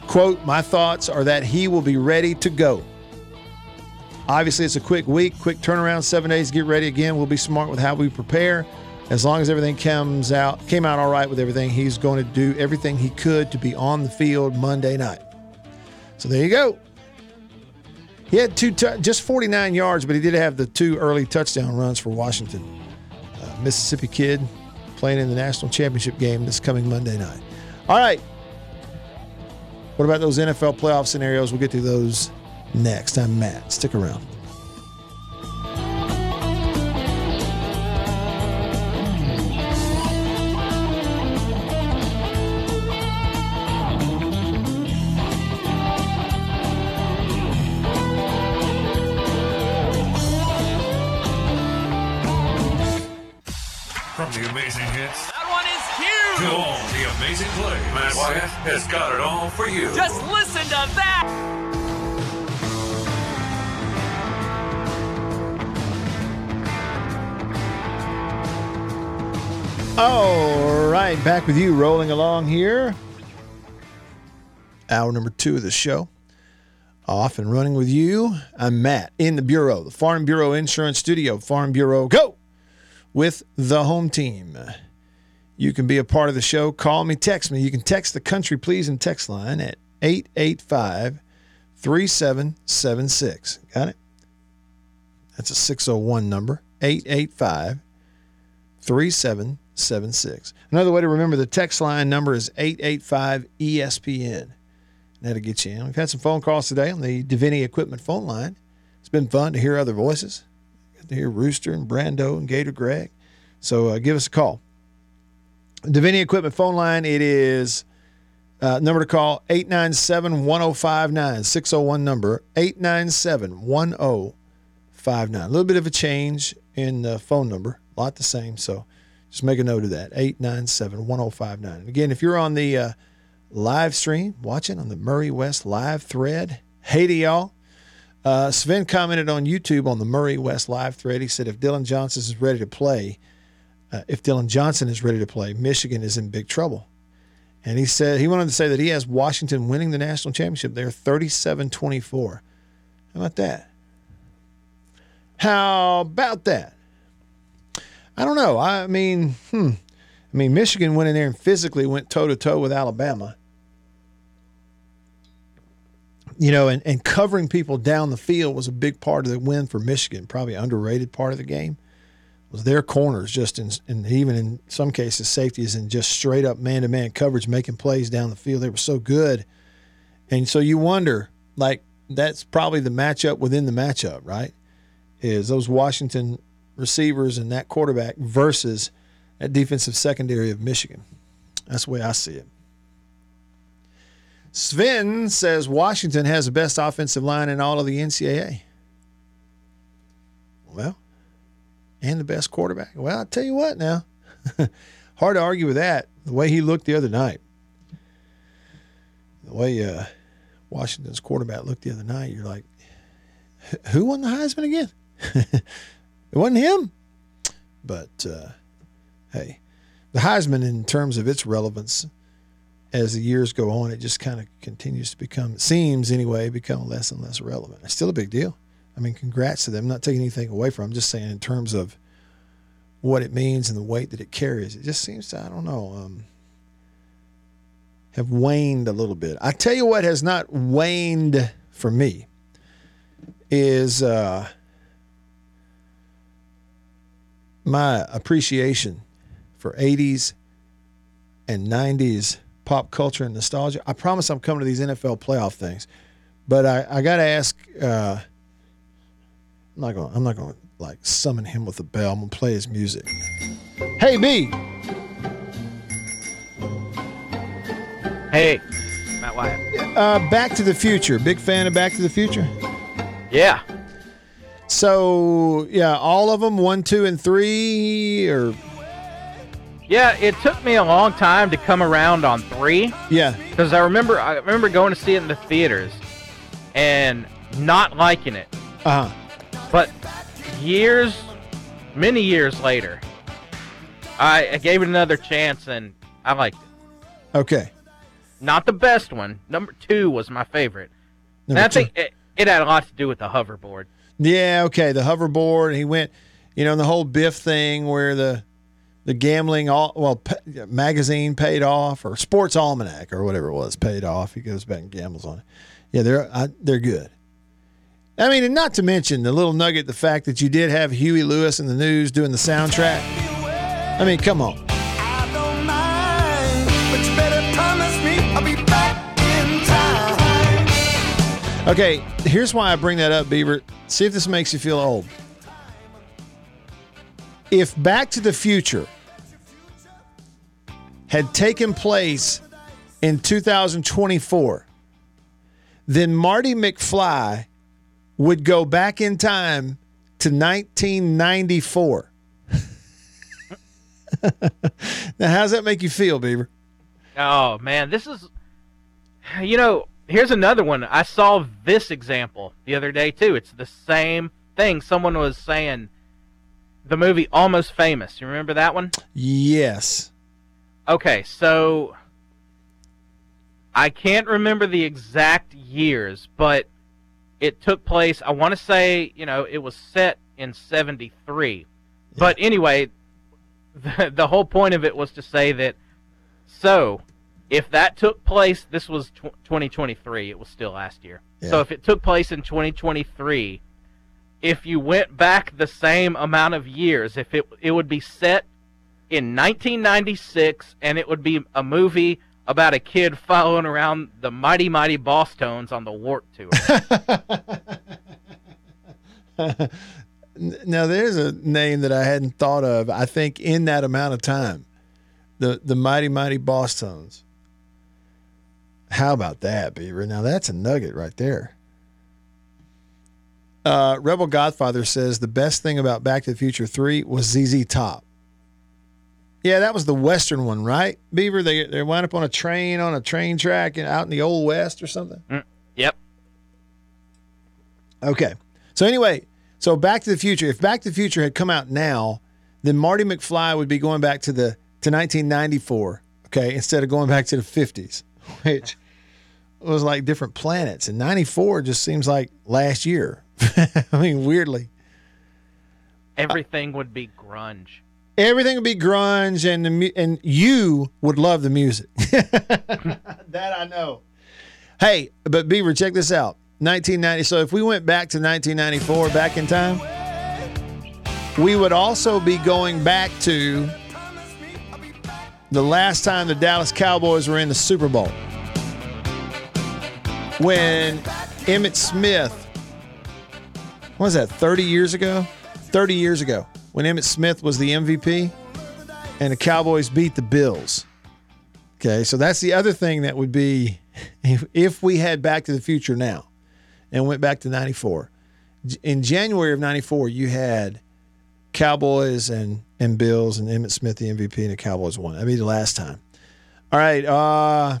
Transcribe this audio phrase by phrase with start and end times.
[0.07, 2.83] Quote, my thoughts are that he will be ready to go.
[4.29, 7.17] Obviously, it's a quick week, quick turnaround, seven days get ready again.
[7.17, 8.63] We'll be smart with how we prepare.
[9.09, 12.31] As long as everything comes out, came out all right with everything, he's going to
[12.31, 15.19] do everything he could to be on the field Monday night.
[16.19, 16.77] So there you go.
[18.29, 21.75] He had two, t- just 49 yards, but he did have the two early touchdown
[21.75, 22.79] runs for Washington.
[23.41, 24.39] Uh, Mississippi kid
[24.97, 27.41] playing in the national championship game this coming Monday night.
[27.87, 28.19] All right.
[29.95, 31.51] What about those NFL playoff scenarios?
[31.51, 32.29] We'll get to those
[32.73, 33.17] next.
[33.17, 33.71] I'm Matt.
[33.71, 34.23] Stick around.
[54.15, 56.39] From the amazing hits That one is huge.
[56.43, 57.93] to all the amazing plays.
[57.95, 59.88] Matt Wyatt has got it all for you.
[71.15, 72.93] Right, back with you, rolling along here.
[74.91, 76.07] Hour number two of the show.
[77.07, 78.35] Off and running with you.
[78.55, 81.39] I'm Matt in the Bureau, the Farm Bureau Insurance Studio.
[81.39, 82.35] Farm Bureau, go
[83.11, 84.55] with the home team.
[85.57, 86.71] You can be a part of the show.
[86.71, 87.59] Call me, text me.
[87.59, 91.21] You can text the country, please, and text line at 885
[91.77, 93.59] 3776.
[93.73, 93.97] Got it?
[95.35, 96.61] That's a 601 number.
[96.83, 97.79] 885
[98.81, 99.68] 3776.
[100.71, 104.51] Another way to remember the text line number is 885 ESPN.
[105.21, 105.85] That'll get you in.
[105.85, 108.57] We've had some phone calls today on the Deviney Equipment phone line.
[108.99, 110.43] It's been fun to hear other voices.
[110.97, 113.11] Got to hear Rooster and Brando and Gator Greg.
[113.59, 114.61] So uh, give us a call.
[115.83, 117.85] Deviney Equipment phone line, it is
[118.61, 125.41] uh, number to call 897 1059, 601 number 897 1059.
[125.41, 128.57] A little bit of a change in the phone number, a lot the same.
[128.57, 128.85] So
[129.29, 131.87] just make a note of that 897 1059.
[131.87, 132.91] Again, if you're on the uh,
[133.51, 137.53] live stream watching on the Murray West live thread, hey to y'all.
[138.25, 141.21] Uh, Sven commented on YouTube on the Murray West live thread.
[141.21, 143.17] He said, if Dillon Johnson is ready to play,
[143.91, 146.87] uh, if Dillon Johnson is ready to play, Michigan is in big trouble.
[147.65, 150.73] And he said he wanted to say that he has Washington winning the national championship.
[150.73, 152.43] They're 37 24.
[153.13, 153.69] How about that?
[155.37, 156.73] How about that?
[158.19, 158.57] I don't know.
[158.57, 159.69] I mean, hmm.
[160.33, 163.35] I mean, Michigan went in there and physically went toe to toe with Alabama.
[166.37, 169.39] You know, and, and covering people down the field was a big part of the
[169.39, 171.77] win for Michigan, probably underrated part of the game
[172.51, 176.57] was their corners just in, and even in some cases safeties and just straight up
[176.57, 178.61] man to man coverage making plays down the field.
[178.61, 179.45] They were so good.
[180.31, 184.53] And so you wonder, like, that's probably the matchup within the matchup, right?
[185.21, 186.39] Is those Washington
[186.79, 188.91] receivers and that quarterback versus
[189.39, 191.03] that defensive secondary of Michigan.
[191.67, 192.47] That's the way I see it.
[194.51, 198.61] Sven says Washington has the best offensive line in all of the NCAA.
[200.67, 200.97] Well,
[202.01, 202.91] and the best quarterback.
[202.95, 204.05] Well, I'll tell you what now.
[205.15, 206.07] Hard to argue with that.
[206.25, 207.41] The way he looked the other night.
[209.43, 210.05] The way uh,
[210.69, 212.65] Washington's quarterback looked the other night, you're like,
[213.91, 214.91] who won the Heisman again?
[216.31, 216.91] it wasn't him.
[217.83, 218.49] But uh,
[219.33, 219.59] hey,
[220.11, 222.05] the Heisman, in terms of its relevance,
[222.91, 226.87] as the years go on, it just kind of continues to become, seems anyway, become
[226.87, 227.81] less and less relevant.
[227.83, 228.57] It's still a big deal.
[228.97, 229.85] I mean, congrats to them.
[229.85, 230.91] I'm not taking anything away from them.
[230.91, 231.97] I'm just saying in terms of
[233.01, 234.75] what it means and the weight that it carries.
[234.75, 236.25] It just seems to, I don't know, um,
[238.11, 239.37] have waned a little bit.
[239.39, 242.27] I tell you what has not waned for me
[243.49, 244.49] is uh,
[247.69, 249.01] my appreciation
[249.57, 250.33] for 80s
[251.47, 253.81] and 90s pop culture and nostalgia.
[253.87, 255.87] I promise I'm coming to these NFL playoff things,
[256.47, 257.57] but I, I got to ask.
[257.81, 258.19] Uh,
[259.75, 260.11] I'm not going.
[260.15, 262.11] I'm not going to like summon him with a bell.
[262.13, 263.05] I'm gonna play his music.
[263.99, 264.49] Hey B,
[268.31, 268.61] Hey,
[269.21, 269.97] Matt Wyatt.
[269.97, 271.17] uh, Back to the Future.
[271.17, 272.47] Big fan of Back to the Future.
[273.31, 273.61] Yeah.
[274.69, 278.53] So yeah, all of them, one, two, and three, or
[279.87, 283.79] Yeah, it took me a long time to come around on three yeah, because I
[283.79, 285.91] remember I remember going to see it in the theaters
[286.75, 287.25] and
[287.57, 288.47] not liking it.
[288.85, 289.15] uh huh.
[289.71, 289.89] But
[290.61, 291.19] years,
[291.95, 293.01] many years later,
[294.19, 297.37] I, I gave it another chance and I liked it.
[297.37, 297.71] Okay.
[298.39, 299.39] Not the best one.
[299.49, 300.91] Number two was my favorite.
[301.47, 301.79] Number and I two.
[301.85, 303.85] think it, it had a lot to do with the hoverboard.
[304.19, 304.91] Yeah, okay.
[304.91, 305.75] The hoverboard.
[305.75, 306.11] He went,
[306.55, 308.43] you know, and the whole Biff thing where the
[309.05, 310.35] the gambling all well pa-
[310.67, 314.33] magazine paid off or Sports Almanac or whatever it was paid off.
[314.33, 315.43] He goes back and gambles on it.
[315.91, 317.09] Yeah, they're I, they're good.
[318.17, 320.91] I mean, and not to mention the little nugget, the fact that you did have
[320.91, 323.01] Huey Lewis in the news doing the soundtrack.
[323.97, 324.57] I mean, come on.
[325.65, 331.67] Mind, but you better promise me I'll be back in time.
[331.69, 333.61] Okay, here's why I bring that up, Beaver.
[333.89, 335.05] See if this makes you feel old.
[337.51, 338.87] If Back to the Future
[341.07, 342.39] had taken place
[343.01, 344.65] in 2024,
[345.87, 347.47] then Marty McFly
[348.17, 349.79] would go back in time
[350.19, 352.11] to 1994.
[355.17, 356.47] now, how's that make you feel, Beaver?
[357.17, 358.29] Oh man, this is
[359.41, 360.83] you know, here's another one.
[360.83, 363.35] I saw this example the other day too.
[363.35, 364.81] It's the same thing.
[364.81, 365.89] Someone was saying
[366.83, 368.19] the movie Almost Famous.
[368.19, 368.91] You remember that one?
[369.13, 370.11] Yes.
[370.87, 371.95] Okay, so
[373.73, 376.67] I can't remember the exact years, but
[377.39, 381.65] it took place, I want to say, you know, it was set in 73.
[382.17, 382.89] But anyway,
[383.75, 385.75] the, the whole point of it was to say that
[386.47, 387.01] so
[387.49, 391.21] if that took place, this was tw 2023, it was still last year.
[391.41, 393.61] So if it took place in 2023,
[394.41, 398.45] if you went back the same amount of years, if it it would be set
[399.09, 404.69] in 1996, and it would be a movie about a kid following around the mighty
[404.69, 406.49] mighty Bosstones on the Warp Tour.
[410.65, 412.89] Now there's a name that I hadn't thought of.
[412.89, 414.65] I think in that amount of time,
[415.37, 417.23] the the mighty mighty Bosstones.
[418.91, 420.05] How about that, Beaver?
[420.05, 421.55] Now that's a nugget right there.
[423.65, 427.65] Uh, Rebel Godfather says the best thing about Back to the Future Three was ZZ
[427.65, 428.03] Top.
[429.43, 430.97] Yeah, that was the Western one, right?
[431.13, 434.09] Beaver, they they wound up on a train on a train track and out in
[434.09, 435.21] the old West or something.
[435.75, 435.95] yep.
[438.01, 438.33] Okay.
[438.73, 439.25] So anyway,
[439.59, 440.47] so Back to the Future.
[440.47, 442.21] If Back to the Future had come out now,
[442.63, 446.01] then Marty McFly would be going back to the to 1994.
[446.27, 448.03] Okay, instead of going back to the 50s,
[448.43, 448.77] which
[449.59, 450.87] was like different planets.
[450.87, 453.23] And 94 just seems like last year.
[453.91, 454.69] I mean, weirdly,
[456.17, 457.67] Everything would be grunge.
[458.17, 461.87] everything would be grunge, and the and you would love the music.
[461.97, 464.01] that I know.
[464.81, 466.37] Hey, but Beaver, check this out.
[466.59, 467.23] 1990.
[467.23, 469.79] So if we went back to 1994, back in time,
[471.37, 473.69] we would also be going back to
[475.51, 478.09] the last time the Dallas Cowboys were in the Super Bowl.
[480.39, 480.99] When
[481.47, 482.31] Emmitt Smith,
[483.97, 485.25] what was that, 30 years ago?
[485.55, 488.31] 30 years ago, when Emmitt Smith was the MVP
[489.19, 490.85] and the Cowboys beat the Bills.
[491.75, 493.79] Okay, so that's the other thing that would be
[494.23, 496.29] if, if we had Back to the Future now
[496.91, 498.11] and went back to 94.
[498.83, 500.81] In January of 94, you had
[501.53, 505.13] Cowboys and, and Bills and Emmitt Smith, the MVP, and the Cowboys won.
[505.13, 505.99] That'd be the last time.
[506.71, 507.03] All right.
[507.05, 507.79] Uh,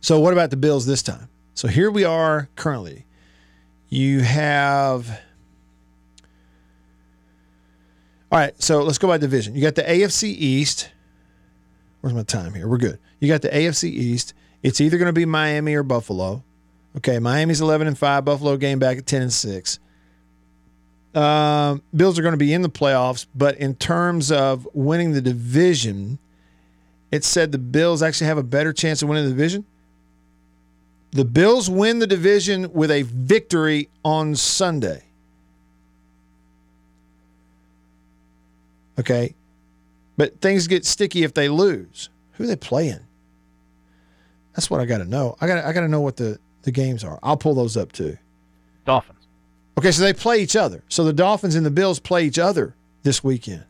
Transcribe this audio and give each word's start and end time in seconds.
so, 0.00 0.20
what 0.20 0.32
about 0.32 0.50
the 0.50 0.56
Bills 0.56 0.86
this 0.86 1.02
time? 1.02 1.28
So, 1.54 1.68
here 1.68 1.90
we 1.90 2.04
are 2.04 2.48
currently. 2.56 3.04
You 3.88 4.20
have. 4.20 5.20
All 8.30 8.38
right. 8.38 8.60
So, 8.62 8.82
let's 8.82 8.98
go 8.98 9.08
by 9.08 9.18
division. 9.18 9.54
You 9.54 9.62
got 9.62 9.74
the 9.74 9.82
AFC 9.82 10.24
East. 10.24 10.90
Where's 12.00 12.14
my 12.14 12.22
time 12.22 12.54
here? 12.54 12.68
We're 12.68 12.78
good. 12.78 12.98
You 13.18 13.28
got 13.28 13.42
the 13.42 13.48
AFC 13.48 13.84
East. 13.84 14.34
It's 14.62 14.80
either 14.80 14.98
going 14.98 15.06
to 15.06 15.12
be 15.12 15.24
Miami 15.24 15.74
or 15.74 15.82
Buffalo. 15.82 16.44
Okay, 16.96 17.18
Miami's 17.18 17.60
11 17.60 17.86
and 17.86 17.98
5, 17.98 18.24
Buffalo 18.24 18.56
game 18.56 18.78
back 18.78 18.98
at 18.98 19.06
10 19.06 19.22
and 19.22 19.32
6. 19.32 19.78
Um, 21.14 21.82
Bills 21.94 22.18
are 22.18 22.22
going 22.22 22.32
to 22.32 22.38
be 22.38 22.52
in 22.52 22.62
the 22.62 22.68
playoffs, 22.68 23.26
but 23.34 23.56
in 23.56 23.74
terms 23.74 24.30
of 24.30 24.68
winning 24.72 25.12
the 25.12 25.22
division, 25.22 26.18
it 27.10 27.24
said 27.24 27.50
the 27.50 27.58
Bills 27.58 28.02
actually 28.02 28.26
have 28.26 28.38
a 28.38 28.42
better 28.42 28.72
chance 28.72 29.02
of 29.02 29.08
winning 29.08 29.24
the 29.24 29.30
division. 29.30 29.64
The 31.12 31.24
Bills 31.24 31.70
win 31.70 31.98
the 31.98 32.06
division 32.06 32.72
with 32.72 32.90
a 32.90 33.02
victory 33.02 33.88
on 34.04 34.36
Sunday. 34.36 35.04
Okay. 38.98 39.34
But 40.16 40.40
things 40.40 40.66
get 40.66 40.84
sticky 40.84 41.22
if 41.22 41.32
they 41.32 41.48
lose. 41.48 42.10
Who 42.32 42.44
are 42.44 42.46
they 42.48 42.56
playing? 42.56 43.00
That's 44.52 44.68
what 44.68 44.80
I 44.80 44.86
got 44.86 44.98
to 44.98 45.04
know. 45.04 45.36
I 45.40 45.46
got 45.46 45.64
I 45.64 45.72
got 45.72 45.82
to 45.82 45.88
know 45.88 46.00
what 46.00 46.16
the 46.16 46.38
the 46.62 46.72
games 46.72 47.04
are. 47.04 47.18
I'll 47.22 47.36
pull 47.36 47.54
those 47.54 47.76
up 47.76 47.92
too. 47.92 48.18
Dolphins. 48.84 49.17
Okay, 49.78 49.92
so 49.92 50.02
they 50.02 50.12
play 50.12 50.42
each 50.42 50.56
other. 50.56 50.82
So 50.88 51.04
the 51.04 51.12
Dolphins 51.12 51.54
and 51.54 51.64
the 51.64 51.70
Bills 51.70 52.00
play 52.00 52.24
each 52.24 52.36
other 52.36 52.74
this 53.04 53.22
weekend. 53.22 53.62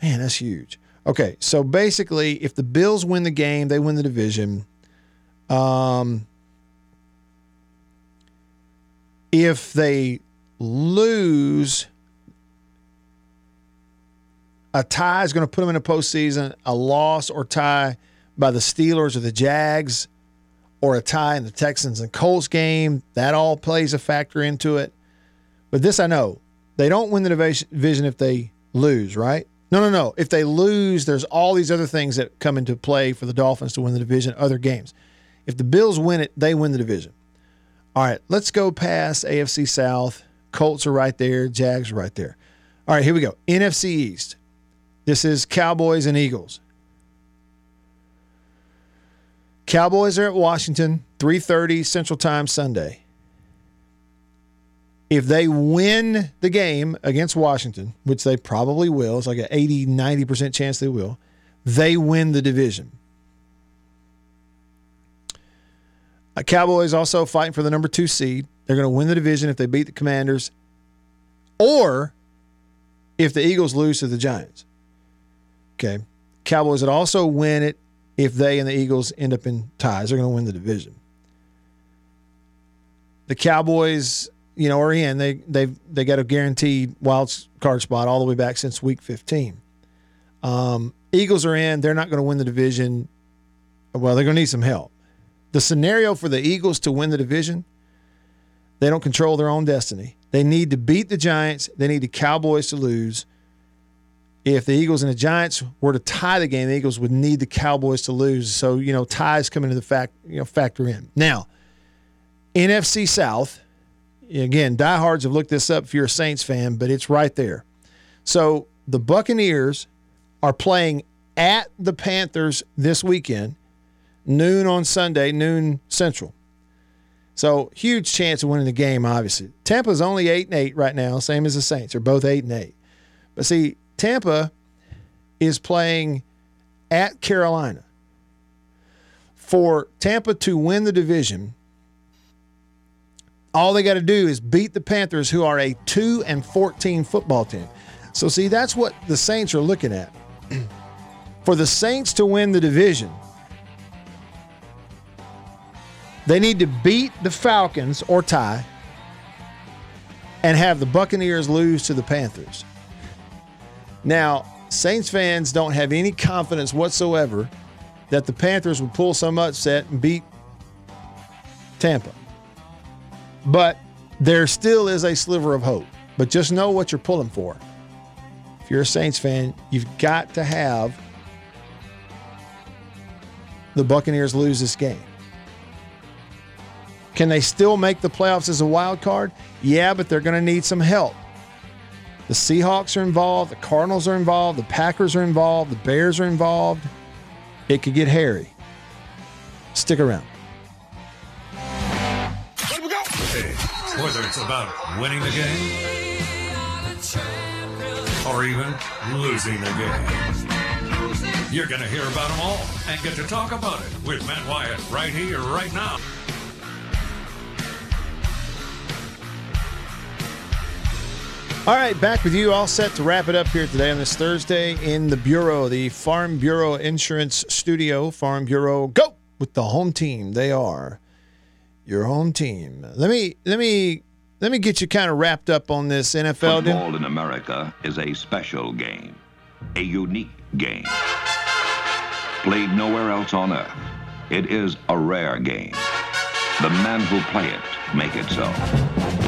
Man, 0.00 0.20
that's 0.20 0.36
huge. 0.36 0.78
Okay, 1.04 1.36
so 1.40 1.64
basically, 1.64 2.34
if 2.34 2.54
the 2.54 2.62
Bills 2.62 3.04
win 3.04 3.24
the 3.24 3.32
game, 3.32 3.66
they 3.66 3.80
win 3.80 3.96
the 3.96 4.04
division. 4.04 4.64
Um, 5.50 6.28
if 9.32 9.72
they 9.72 10.20
lose, 10.60 11.88
a 14.72 14.84
tie 14.84 15.24
is 15.24 15.32
going 15.32 15.42
to 15.44 15.50
put 15.50 15.62
them 15.62 15.70
in 15.70 15.74
a 15.74 15.80
postseason. 15.80 16.54
A 16.64 16.72
loss 16.72 17.28
or 17.28 17.44
tie 17.44 17.96
by 18.38 18.52
the 18.52 18.60
Steelers 18.60 19.16
or 19.16 19.18
the 19.20 19.32
Jags, 19.32 20.06
or 20.82 20.96
a 20.96 21.00
tie 21.00 21.36
in 21.36 21.44
the 21.44 21.50
Texans 21.50 22.00
and 22.00 22.12
Colts 22.12 22.48
game, 22.48 23.02
that 23.14 23.32
all 23.32 23.56
plays 23.56 23.94
a 23.94 23.98
factor 23.98 24.42
into 24.42 24.76
it. 24.76 24.92
But 25.70 25.80
this 25.80 25.98
I 25.98 26.06
know 26.06 26.40
they 26.76 26.90
don't 26.90 27.10
win 27.10 27.22
the 27.22 27.30
division 27.30 28.04
if 28.04 28.18
they 28.18 28.52
lose, 28.74 29.16
right? 29.16 29.46
No, 29.70 29.80
no, 29.80 29.88
no. 29.88 30.12
If 30.18 30.28
they 30.28 30.44
lose, 30.44 31.06
there's 31.06 31.24
all 31.24 31.54
these 31.54 31.70
other 31.70 31.86
things 31.86 32.16
that 32.16 32.38
come 32.40 32.58
into 32.58 32.76
play 32.76 33.14
for 33.14 33.24
the 33.24 33.32
Dolphins 33.32 33.72
to 33.74 33.80
win 33.80 33.94
the 33.94 33.98
division, 33.98 34.34
other 34.36 34.58
games. 34.58 34.92
If 35.46 35.56
the 35.56 35.64
Bills 35.64 35.98
win 35.98 36.20
it, 36.20 36.32
they 36.36 36.54
win 36.54 36.72
the 36.72 36.78
division. 36.78 37.14
All 37.96 38.04
right, 38.04 38.20
let's 38.28 38.50
go 38.50 38.70
past 38.70 39.24
AFC 39.24 39.68
South. 39.68 40.24
Colts 40.50 40.86
are 40.86 40.92
right 40.92 41.16
there, 41.16 41.48
Jags 41.48 41.90
are 41.92 41.94
right 41.94 42.14
there. 42.14 42.36
All 42.86 42.94
right, 42.94 43.04
here 43.04 43.14
we 43.14 43.20
go. 43.20 43.36
NFC 43.46 43.84
East. 43.84 44.36
This 45.04 45.24
is 45.24 45.46
Cowboys 45.46 46.06
and 46.06 46.18
Eagles. 46.18 46.60
Cowboys 49.66 50.18
are 50.18 50.26
at 50.26 50.34
Washington, 50.34 51.04
3:30 51.18 51.84
Central 51.84 52.16
Time 52.16 52.46
Sunday. 52.46 53.00
If 55.08 55.26
they 55.26 55.46
win 55.46 56.30
the 56.40 56.48
game 56.48 56.96
against 57.02 57.36
Washington, 57.36 57.94
which 58.04 58.24
they 58.24 58.36
probably 58.36 58.88
will, 58.88 59.18
it's 59.18 59.26
like 59.26 59.38
an 59.38 59.48
80, 59.50 59.86
90% 59.86 60.54
chance 60.54 60.78
they 60.78 60.88
will, 60.88 61.18
they 61.66 61.98
win 61.98 62.32
the 62.32 62.40
division. 62.40 62.92
Uh, 66.34 66.42
Cowboys 66.42 66.94
also 66.94 67.26
fighting 67.26 67.52
for 67.52 67.62
the 67.62 67.70
number 67.70 67.88
two 67.88 68.06
seed. 68.06 68.46
They're 68.64 68.76
going 68.76 68.86
to 68.86 68.90
win 68.90 69.06
the 69.08 69.14
division 69.14 69.50
if 69.50 69.56
they 69.56 69.66
beat 69.66 69.84
the 69.84 69.92
Commanders 69.92 70.50
or 71.58 72.14
if 73.18 73.34
the 73.34 73.44
Eagles 73.44 73.74
lose 73.74 74.00
to 74.00 74.06
the 74.06 74.16
Giants. 74.16 74.64
Okay. 75.74 76.02
Cowboys 76.44 76.80
would 76.80 76.88
also 76.88 77.26
win 77.26 77.62
it 77.62 77.78
if 78.16 78.34
they 78.34 78.58
and 78.58 78.68
the 78.68 78.76
Eagles 78.76 79.12
end 79.16 79.32
up 79.32 79.46
in 79.46 79.70
ties. 79.78 80.10
They're 80.10 80.18
going 80.18 80.30
to 80.30 80.34
win 80.34 80.44
the 80.44 80.52
division. 80.52 80.94
The 83.26 83.34
Cowboys, 83.34 84.28
you 84.56 84.68
know, 84.68 84.80
are 84.80 84.92
in. 84.92 85.18
They 85.18 85.34
they've 85.34 85.78
they 85.90 86.04
got 86.04 86.18
a 86.18 86.24
guaranteed 86.24 86.94
wild 87.00 87.34
card 87.60 87.82
spot 87.82 88.08
all 88.08 88.18
the 88.18 88.26
way 88.26 88.34
back 88.34 88.58
since 88.58 88.82
week 88.82 89.00
15. 89.00 89.60
Um, 90.42 90.92
Eagles 91.12 91.46
are 91.46 91.54
in. 91.54 91.80
They're 91.80 91.94
not 91.94 92.10
going 92.10 92.18
to 92.18 92.22
win 92.22 92.38
the 92.38 92.44
division. 92.44 93.08
Well, 93.94 94.14
they're 94.14 94.24
going 94.24 94.36
to 94.36 94.42
need 94.42 94.46
some 94.46 94.62
help. 94.62 94.90
The 95.52 95.60
scenario 95.60 96.14
for 96.14 96.28
the 96.28 96.40
Eagles 96.40 96.80
to 96.80 96.92
win 96.92 97.10
the 97.10 97.18
division, 97.18 97.64
they 98.80 98.88
don't 98.88 99.02
control 99.02 99.36
their 99.36 99.48
own 99.48 99.64
destiny. 99.64 100.16
They 100.30 100.42
need 100.42 100.70
to 100.70 100.78
beat 100.78 101.10
the 101.10 101.18
Giants. 101.18 101.68
They 101.76 101.88
need 101.88 102.00
the 102.00 102.08
Cowboys 102.08 102.68
to 102.68 102.76
lose. 102.76 103.26
If 104.44 104.66
the 104.66 104.72
Eagles 104.72 105.02
and 105.02 105.10
the 105.10 105.16
Giants 105.16 105.62
were 105.80 105.92
to 105.92 106.00
tie 106.00 106.40
the 106.40 106.48
game, 106.48 106.68
the 106.68 106.74
Eagles 106.74 106.98
would 106.98 107.12
need 107.12 107.38
the 107.38 107.46
Cowboys 107.46 108.02
to 108.02 108.12
lose. 108.12 108.52
So, 108.52 108.78
you 108.78 108.92
know, 108.92 109.04
ties 109.04 109.48
come 109.48 109.62
into 109.62 109.76
the 109.76 109.82
fact, 109.82 110.14
you 110.26 110.38
know, 110.38 110.44
factor 110.44 110.88
in. 110.88 111.10
Now, 111.14 111.46
NFC 112.54 113.08
South, 113.08 113.60
again, 114.28 114.74
diehards 114.74 115.24
have 115.24 115.32
looked 115.32 115.50
this 115.50 115.70
up 115.70 115.84
if 115.84 115.94
you're 115.94 116.06
a 116.06 116.10
Saints 116.10 116.42
fan, 116.42 116.74
but 116.74 116.90
it's 116.90 117.08
right 117.08 117.34
there. 117.36 117.64
So 118.24 118.66
the 118.88 118.98
Buccaneers 118.98 119.86
are 120.42 120.52
playing 120.52 121.04
at 121.36 121.68
the 121.78 121.92
Panthers 121.92 122.62
this 122.76 123.04
weekend, 123.04 123.54
noon 124.26 124.66
on 124.66 124.84
Sunday, 124.84 125.30
noon 125.32 125.80
Central. 125.88 126.34
So 127.34 127.70
huge 127.74 128.12
chance 128.12 128.42
of 128.42 128.48
winning 128.50 128.66
the 128.66 128.72
game, 128.72 129.06
obviously. 129.06 129.52
Tampa's 129.64 130.02
only 130.02 130.28
eight 130.28 130.48
and 130.48 130.54
eight 130.54 130.76
right 130.76 130.94
now, 130.94 131.18
same 131.18 131.46
as 131.46 131.54
the 131.54 131.62
Saints. 131.62 131.92
They're 131.92 132.00
both 132.00 132.24
eight 132.24 132.44
and 132.44 132.52
eight. 132.52 132.74
But 133.34 133.46
see, 133.46 133.76
Tampa 133.96 134.52
is 135.40 135.58
playing 135.58 136.22
at 136.90 137.20
Carolina. 137.20 137.84
For 139.34 139.88
Tampa 140.00 140.34
to 140.34 140.56
win 140.56 140.84
the 140.84 140.92
division, 140.92 141.54
all 143.54 143.72
they 143.72 143.82
got 143.82 143.94
to 143.94 144.00
do 144.00 144.28
is 144.28 144.40
beat 144.40 144.72
the 144.72 144.80
Panthers, 144.80 145.28
who 145.28 145.44
are 145.44 145.58
a 145.58 145.74
2 145.86 146.24
and 146.26 146.44
14 146.44 147.04
football 147.04 147.44
team. 147.44 147.68
So, 148.12 148.28
see, 148.28 148.48
that's 148.48 148.74
what 148.74 148.94
the 149.08 149.16
Saints 149.16 149.54
are 149.54 149.60
looking 149.60 149.92
at. 149.92 150.14
For 151.44 151.54
the 151.54 151.66
Saints 151.66 152.12
to 152.14 152.26
win 152.26 152.52
the 152.52 152.60
division, 152.60 153.10
they 156.26 156.38
need 156.38 156.58
to 156.60 156.66
beat 156.66 157.12
the 157.22 157.30
Falcons 157.30 158.02
or 158.06 158.22
tie 158.22 158.64
and 160.42 160.56
have 160.56 160.80
the 160.80 160.86
Buccaneers 160.86 161.48
lose 161.48 161.82
to 161.84 161.94
the 161.94 162.02
Panthers. 162.02 162.64
Now, 164.04 164.46
Saints 164.68 165.08
fans 165.08 165.52
don't 165.52 165.72
have 165.72 165.92
any 165.92 166.12
confidence 166.12 166.72
whatsoever 166.72 167.48
that 168.10 168.26
the 168.26 168.32
Panthers 168.32 168.80
would 168.80 168.94
pull 168.94 169.14
some 169.14 169.38
upset 169.38 169.88
and 169.90 170.00
beat 170.00 170.22
Tampa. 171.78 172.12
But 173.46 173.78
there 174.20 174.46
still 174.46 174.88
is 174.88 175.04
a 175.04 175.14
sliver 175.14 175.54
of 175.54 175.62
hope. 175.62 175.86
But 176.16 176.30
just 176.30 176.52
know 176.52 176.70
what 176.70 176.92
you're 176.92 176.98
pulling 176.98 177.30
for. 177.30 177.56
If 178.60 178.70
you're 178.70 178.82
a 178.82 178.86
Saints 178.86 179.18
fan, 179.18 179.54
you've 179.70 179.98
got 179.98 180.32
to 180.34 180.44
have 180.44 180.98
the 183.74 183.84
Buccaneers 183.84 184.34
lose 184.34 184.60
this 184.60 184.76
game. 184.76 185.02
Can 187.14 187.28
they 187.28 187.40
still 187.40 187.76
make 187.76 188.00
the 188.00 188.10
playoffs 188.10 188.48
as 188.48 188.60
a 188.60 188.66
wild 188.66 189.00
card? 189.00 189.32
Yeah, 189.62 189.94
but 189.94 190.08
they're 190.08 190.20
going 190.20 190.34
to 190.34 190.52
need 190.52 190.64
some 190.64 190.80
help. 190.80 191.14
The 192.32 192.36
Seahawks 192.36 192.96
are 192.96 193.02
involved, 193.02 193.52
the 193.52 193.56
Cardinals 193.56 194.08
are 194.08 194.16
involved, 194.16 194.58
the 194.58 194.62
Packers 194.62 195.14
are 195.14 195.22
involved, 195.22 195.70
the 195.70 195.76
Bears 195.76 196.18
are 196.18 196.24
involved. 196.24 196.80
It 197.68 197.82
could 197.82 197.92
get 197.92 198.08
hairy. 198.08 198.48
Stick 199.74 200.00
around. 200.00 200.24
Whether 204.00 204.22
it's 204.22 204.38
about 204.38 204.72
winning 204.98 205.20
the 205.20 205.28
game 205.28 205.76
or 208.26 208.44
even 208.46 208.74
losing 209.20 209.60
the 209.60 209.72
game, 209.76 210.00
you're 211.52 211.66
going 211.66 211.82
to 211.82 211.88
hear 211.88 212.08
about 212.08 212.30
them 212.30 212.40
all 212.40 212.64
and 212.88 212.98
get 213.02 213.14
to 213.16 213.24
talk 213.24 213.52
about 213.52 213.82
it 213.82 213.92
with 214.06 214.26
Matt 214.26 214.48
Wyatt 214.48 214.80
right 214.90 215.12
here, 215.12 215.40
right 215.40 215.74
now. 215.74 215.98
All 221.64 221.76
right, 221.76 221.98
back 222.00 222.24
with 222.24 222.34
you, 222.34 222.52
all 222.52 222.66
set 222.66 222.90
to 222.96 223.04
wrap 223.04 223.28
it 223.28 223.36
up 223.36 223.46
here 223.46 223.68
today 223.68 223.92
on 223.92 223.98
this 223.98 224.16
Thursday 224.16 224.74
in 224.84 225.06
the 225.06 225.16
Bureau, 225.16 225.68
the 225.68 225.90
Farm 225.90 226.36
Bureau 226.38 226.74
Insurance 226.74 227.44
Studio. 227.48 228.10
Farm 228.10 228.46
Bureau, 228.46 228.88
go 228.88 229.14
with 229.38 229.54
the 229.54 229.62
home 229.62 229.92
team. 229.92 230.32
They 230.32 230.50
are 230.50 230.98
your 231.86 232.02
home 232.02 232.32
team. 232.32 232.84
Let 232.96 233.08
me 233.10 233.36
let 233.46 233.60
me 233.60 234.02
let 234.40 234.50
me 234.50 234.58
get 234.58 234.80
you 234.80 234.88
kind 234.88 235.08
of 235.08 235.18
wrapped 235.18 235.50
up 235.50 235.70
on 235.70 235.86
this 235.86 236.16
NFL. 236.16 236.64
Football 236.64 236.96
in 236.96 237.04
America 237.04 237.72
is 237.84 237.96
a 237.96 238.12
special 238.12 238.72
game, 238.72 239.14
a 239.76 239.82
unique 239.82 240.30
game. 240.56 240.82
Played 242.42 242.70
nowhere 242.70 243.12
else 243.12 243.34
on 243.34 243.52
earth. 243.52 243.70
It 244.30 244.46
is 244.46 244.76
a 244.88 244.98
rare 244.98 245.38
game. 245.38 245.74
The 246.60 246.70
men 246.70 247.02
who 247.02 247.20
play 247.30 247.46
it 247.46 247.94
make 247.94 248.16
it 248.16 248.28
so. 248.30 249.21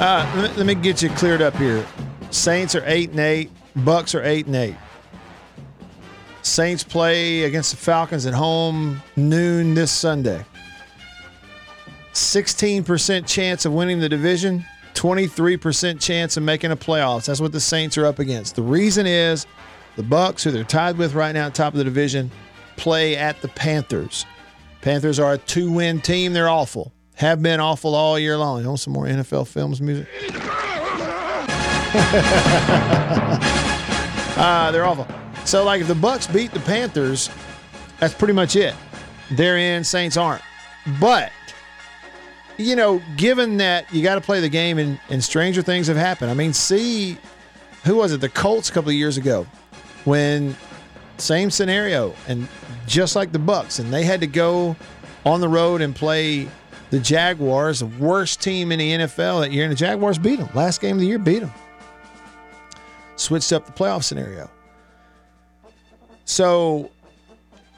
Uh, 0.00 0.32
let, 0.36 0.50
me, 0.50 0.56
let 0.58 0.66
me 0.66 0.74
get 0.76 1.02
you 1.02 1.08
cleared 1.10 1.42
up 1.42 1.56
here. 1.56 1.84
Saints 2.30 2.76
are 2.76 2.84
eight 2.86 3.10
and 3.10 3.18
eight. 3.18 3.50
Bucks 3.74 4.14
are 4.14 4.22
eight 4.22 4.46
and 4.46 4.54
eight. 4.54 4.76
Saints 6.42 6.84
play 6.84 7.42
against 7.42 7.72
the 7.72 7.76
Falcons 7.76 8.24
at 8.24 8.32
home 8.32 9.02
noon 9.16 9.74
this 9.74 9.90
Sunday. 9.90 10.44
16% 12.12 13.26
chance 13.26 13.64
of 13.64 13.72
winning 13.72 13.98
the 13.98 14.08
division, 14.08 14.64
23% 14.94 16.00
chance 16.00 16.36
of 16.36 16.44
making 16.44 16.70
a 16.70 16.76
playoffs. 16.76 17.26
That's 17.26 17.40
what 17.40 17.52
the 17.52 17.60
Saints 17.60 17.98
are 17.98 18.06
up 18.06 18.20
against. 18.20 18.54
The 18.54 18.62
reason 18.62 19.04
is 19.04 19.46
The 19.96 20.04
Bucks, 20.04 20.44
who 20.44 20.52
they're 20.52 20.62
tied 20.62 20.96
with 20.96 21.14
right 21.14 21.32
now 21.32 21.46
at 21.46 21.54
top 21.54 21.74
of 21.74 21.78
the 21.78 21.84
division, 21.84 22.30
play 22.76 23.16
at 23.16 23.40
the 23.42 23.48
Panthers. 23.48 24.26
Panthers 24.80 25.18
are 25.18 25.32
a 25.32 25.38
two-win 25.38 26.00
team. 26.00 26.32
They're 26.32 26.48
awful. 26.48 26.92
Have 27.18 27.42
been 27.42 27.60
awful 27.60 27.94
all 27.94 28.18
year 28.18 28.38
long. 28.38 28.62
You 28.62 28.68
want 28.68 28.80
some 28.80 28.92
more 28.92 29.06
NFL 29.06 29.48
films 29.48 29.80
music? 29.80 30.08
uh, 34.36 34.70
they're 34.72 34.84
awful. 34.84 35.06
So, 35.44 35.64
like, 35.64 35.80
if 35.80 35.88
the 35.88 35.94
Bucks 35.94 36.26
beat 36.26 36.52
the 36.52 36.60
Panthers, 36.60 37.28
that's 37.98 38.14
pretty 38.14 38.34
much 38.34 38.54
it. 38.54 38.74
They're 39.32 39.58
in. 39.58 39.82
Saints 39.82 40.16
aren't. 40.16 40.42
But 41.00 41.32
you 42.58 42.74
know, 42.76 43.00
given 43.16 43.56
that 43.58 43.92
you 43.92 44.02
got 44.02 44.16
to 44.16 44.20
play 44.20 44.40
the 44.40 44.48
game 44.48 44.78
and, 44.78 45.00
and 45.08 45.22
stranger 45.22 45.62
things 45.62 45.86
have 45.86 45.96
happened. 45.96 46.30
I 46.30 46.34
mean, 46.34 46.52
see, 46.52 47.16
who 47.84 47.96
was 47.96 48.12
it? 48.12 48.20
The 48.20 48.28
Colts 48.28 48.68
a 48.68 48.72
couple 48.72 48.90
of 48.90 48.96
years 48.96 49.16
ago 49.16 49.46
when 50.04 50.56
same 51.16 51.50
scenario 51.50 52.14
and 52.26 52.48
just 52.86 53.16
like 53.16 53.32
the 53.32 53.38
Bucks, 53.38 53.78
and 53.78 53.92
they 53.92 54.04
had 54.04 54.20
to 54.20 54.26
go 54.26 54.76
on 55.24 55.40
the 55.40 55.48
road 55.48 55.80
and 55.80 55.94
play 55.94 56.48
the 56.90 56.98
Jaguars, 56.98 57.80
the 57.80 57.86
worst 57.86 58.40
team 58.40 58.72
in 58.72 58.78
the 58.78 58.92
NFL 58.92 59.40
that 59.42 59.52
year, 59.52 59.64
and 59.64 59.72
the 59.72 59.76
Jaguars 59.76 60.18
beat 60.18 60.38
them. 60.38 60.48
Last 60.54 60.80
game 60.80 60.96
of 60.96 61.00
the 61.00 61.06
year, 61.06 61.18
beat 61.18 61.40
them. 61.40 61.52
Switched 63.16 63.52
up 63.52 63.66
the 63.66 63.72
playoff 63.72 64.04
scenario. 64.04 64.50
So, 66.24 66.90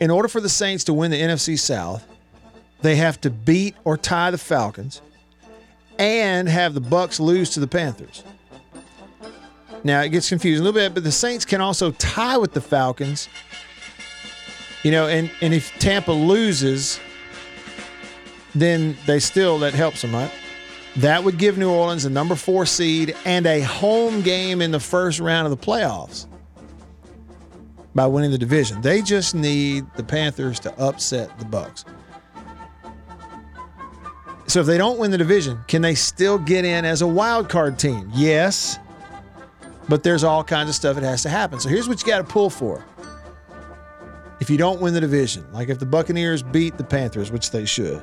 in 0.01 0.11
order 0.11 0.29
for 0.29 0.41
the 0.41 0.49
Saints 0.49 0.85
to 0.85 0.93
win 0.93 1.11
the 1.11 1.21
NFC 1.21 1.59
South, 1.59 2.07
they 2.83 2.97
have 2.97 3.21
to 3.23 3.31
beat 3.31 3.75
or 3.85 3.97
tie 3.97 4.31
the 4.31 4.39
Falcons 4.39 5.03
and 5.99 6.49
have 6.49 6.75
the 6.75 6.81
Bucks 6.81 7.21
lose 7.21 7.51
to 7.51 7.61
the 7.61 7.67
Panthers. 7.67 8.25
Now 9.85 10.01
it 10.01 10.11
gets 10.11 10.29
confusing 10.29 10.63
a 10.63 10.65
little 10.65 10.81
bit, 10.81 10.95
but 10.95 11.05
the 11.05 11.13
Saints 11.13 11.45
can 11.45 11.61
also 11.61 11.91
tie 11.93 12.37
with 12.37 12.53
the 12.53 12.61
Falcons. 12.61 13.29
You 14.83 14.91
know, 14.91 15.09
and, 15.09 15.31
and 15.43 15.53
if 15.53 15.79
Tampa 15.79 16.13
loses, 16.13 17.01
then 18.55 18.97
they 19.07 19.19
still 19.19 19.59
that 19.61 19.75
helps 19.75 20.03
them, 20.03 20.13
right? 20.13 20.31
That 20.97 21.23
would 21.23 21.39
give 21.39 21.57
New 21.57 21.71
Orleans 21.71 22.05
a 22.05 22.11
number 22.11 22.35
four 22.35 22.67
seed 22.67 23.15
and 23.25 23.47
a 23.47 23.61
home 23.61 24.23
game 24.23 24.61
in 24.61 24.71
the 24.71 24.81
first 24.81 25.21
round 25.21 25.47
of 25.47 25.59
the 25.59 25.67
playoffs 25.67 26.27
by 27.95 28.07
winning 28.07 28.31
the 28.31 28.39
division. 28.39 28.81
They 28.81 29.03
just 29.03 29.35
need 29.35 29.87
the 29.97 30.03
Panthers 30.03 30.59
to 30.61 30.75
upset 30.81 31.39
the 31.39 31.45
Bucks. 31.45 31.85
So 34.47 34.61
if 34.61 34.67
they 34.67 34.79
don't 34.79 34.99
win 34.99 35.13
the 35.13 35.19
division, 35.19 35.61
can 35.69 35.81
they 35.81 35.95
still 35.95 36.37
get 36.37 36.65
in 36.65 36.85
as 36.85 37.03
a 37.03 37.07
wild 37.07 37.49
card 37.49 37.79
team? 37.79 38.11
Yes. 38.13 38.81
But 39.89 40.03
there's 40.03 40.25
all 40.25 40.43
kinds 40.43 40.69
of 40.69 40.75
stuff 40.75 40.97
that 40.97 41.05
has 41.05 41.23
to 41.23 41.29
happen. 41.29 41.61
So 41.61 41.69
here's 41.69 41.89
what 41.89 42.01
you 42.01 42.07
got 42.07 42.19
to 42.19 42.25
pull 42.25 42.51
for. 42.51 42.85
If 44.41 44.51
you 44.51 44.57
don't 44.57 44.81
win 44.81 44.93
the 44.95 45.01
division, 45.01 45.47
like 45.53 45.69
if 45.69 45.79
the 45.79 45.87
Buccaneers 45.87 46.43
beat 46.43 46.77
the 46.79 46.85
Panthers, 46.85 47.31
which 47.31 47.53
they 47.53 47.65
should, 47.65 48.03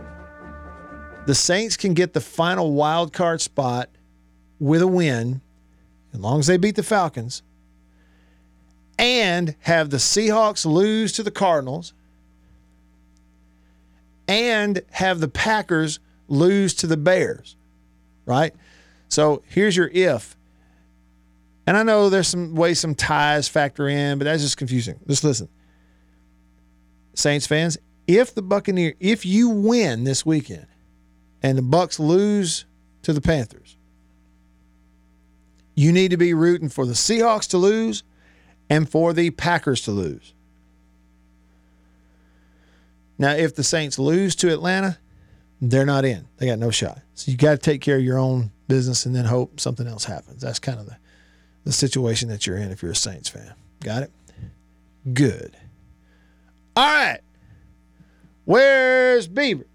the 1.28 1.36
Saints 1.36 1.76
can 1.76 1.94
get 1.94 2.14
the 2.14 2.22
final 2.22 2.72
wild 2.72 3.12
card 3.12 3.42
spot 3.42 3.90
with 4.60 4.82
a 4.82 4.88
win, 4.88 5.42
as 6.14 6.22
long 6.22 6.40
as 6.40 6.48
they 6.48 6.56
beat 6.56 6.78
the 6.78 6.84
Falcons, 6.84 7.44
and 8.98 9.54
have 9.60 9.90
the 9.90 9.98
Seahawks 9.98 10.66
lose 10.66 11.12
to 11.12 11.24
the 11.24 11.30
Cardinals, 11.30 11.94
and 14.30 14.82
have 14.92 15.20
the 15.20 15.28
Packers 15.28 16.00
lose 16.30 16.74
to 16.76 16.88
the 16.88 16.96
Bears, 16.96 17.58
right? 18.26 18.54
So 19.10 19.44
here's 19.50 19.76
your 19.76 19.90
if. 19.90 20.38
And 21.68 21.76
I 21.76 21.84
know 21.84 22.10
there's 22.10 22.30
some 22.30 22.56
ways 22.56 22.80
some 22.80 22.96
ties 22.96 23.50
factor 23.50 23.90
in, 23.90 24.18
but 24.18 24.24
that's 24.24 24.44
just 24.44 24.56
confusing. 24.56 24.98
Just 25.08 25.26
listen. 25.26 25.50
Saints 27.16 27.46
fans, 27.46 27.78
if 28.08 28.34
the 28.34 28.42
Buccaneer, 28.42 28.94
if 29.02 29.26
you 29.26 29.50
win 29.50 30.06
this 30.06 30.26
weekend 30.26 30.68
and 31.48 31.58
the 31.58 31.62
Bucks 31.62 31.98
lose 31.98 32.66
to 33.04 33.14
the 33.14 33.22
Panthers, 33.22 33.78
you 35.76 35.94
need 35.94 36.12
to 36.12 36.18
be 36.18 36.34
rooting 36.34 36.68
for 36.68 36.86
the 36.86 36.92
Seahawks 36.92 37.48
to 37.52 37.58
lose 37.58 38.04
and 38.70 38.90
for 38.90 39.14
the 39.14 39.30
Packers 39.30 39.82
to 39.84 39.92
lose. 39.92 40.34
Now, 43.18 43.32
if 43.32 43.56
the 43.56 43.64
Saints 43.64 43.98
lose 43.98 44.36
to 44.38 44.52
Atlanta, 44.52 44.98
they're 45.62 45.86
not 45.86 46.04
in. 46.04 46.28
They 46.36 46.48
got 46.48 46.60
no 46.60 46.70
shot. 46.70 47.00
So 47.14 47.32
you 47.32 47.38
got 47.38 47.52
to 47.52 47.58
take 47.58 47.80
care 47.80 47.96
of 47.96 48.04
your 48.04 48.18
own 48.18 48.52
business 48.68 49.06
and 49.06 49.16
then 49.16 49.24
hope 49.24 49.62
something 49.62 49.88
else 49.88 50.04
happens. 50.04 50.42
That's 50.42 50.60
kind 50.60 50.82
of 50.82 50.86
the, 50.88 50.98
the 51.64 51.72
situation 51.72 52.28
that 52.28 52.46
you're 52.46 52.58
in 52.58 52.72
if 52.72 52.82
you're 52.82 52.92
a 52.92 52.96
Saints 52.96 53.30
fan. 53.30 53.54
Got 53.82 54.04
it? 54.04 54.12
Good. 55.14 55.56
All 56.76 56.84
right. 56.84 57.22
Where's 58.44 59.30
Beaver? 59.30 59.66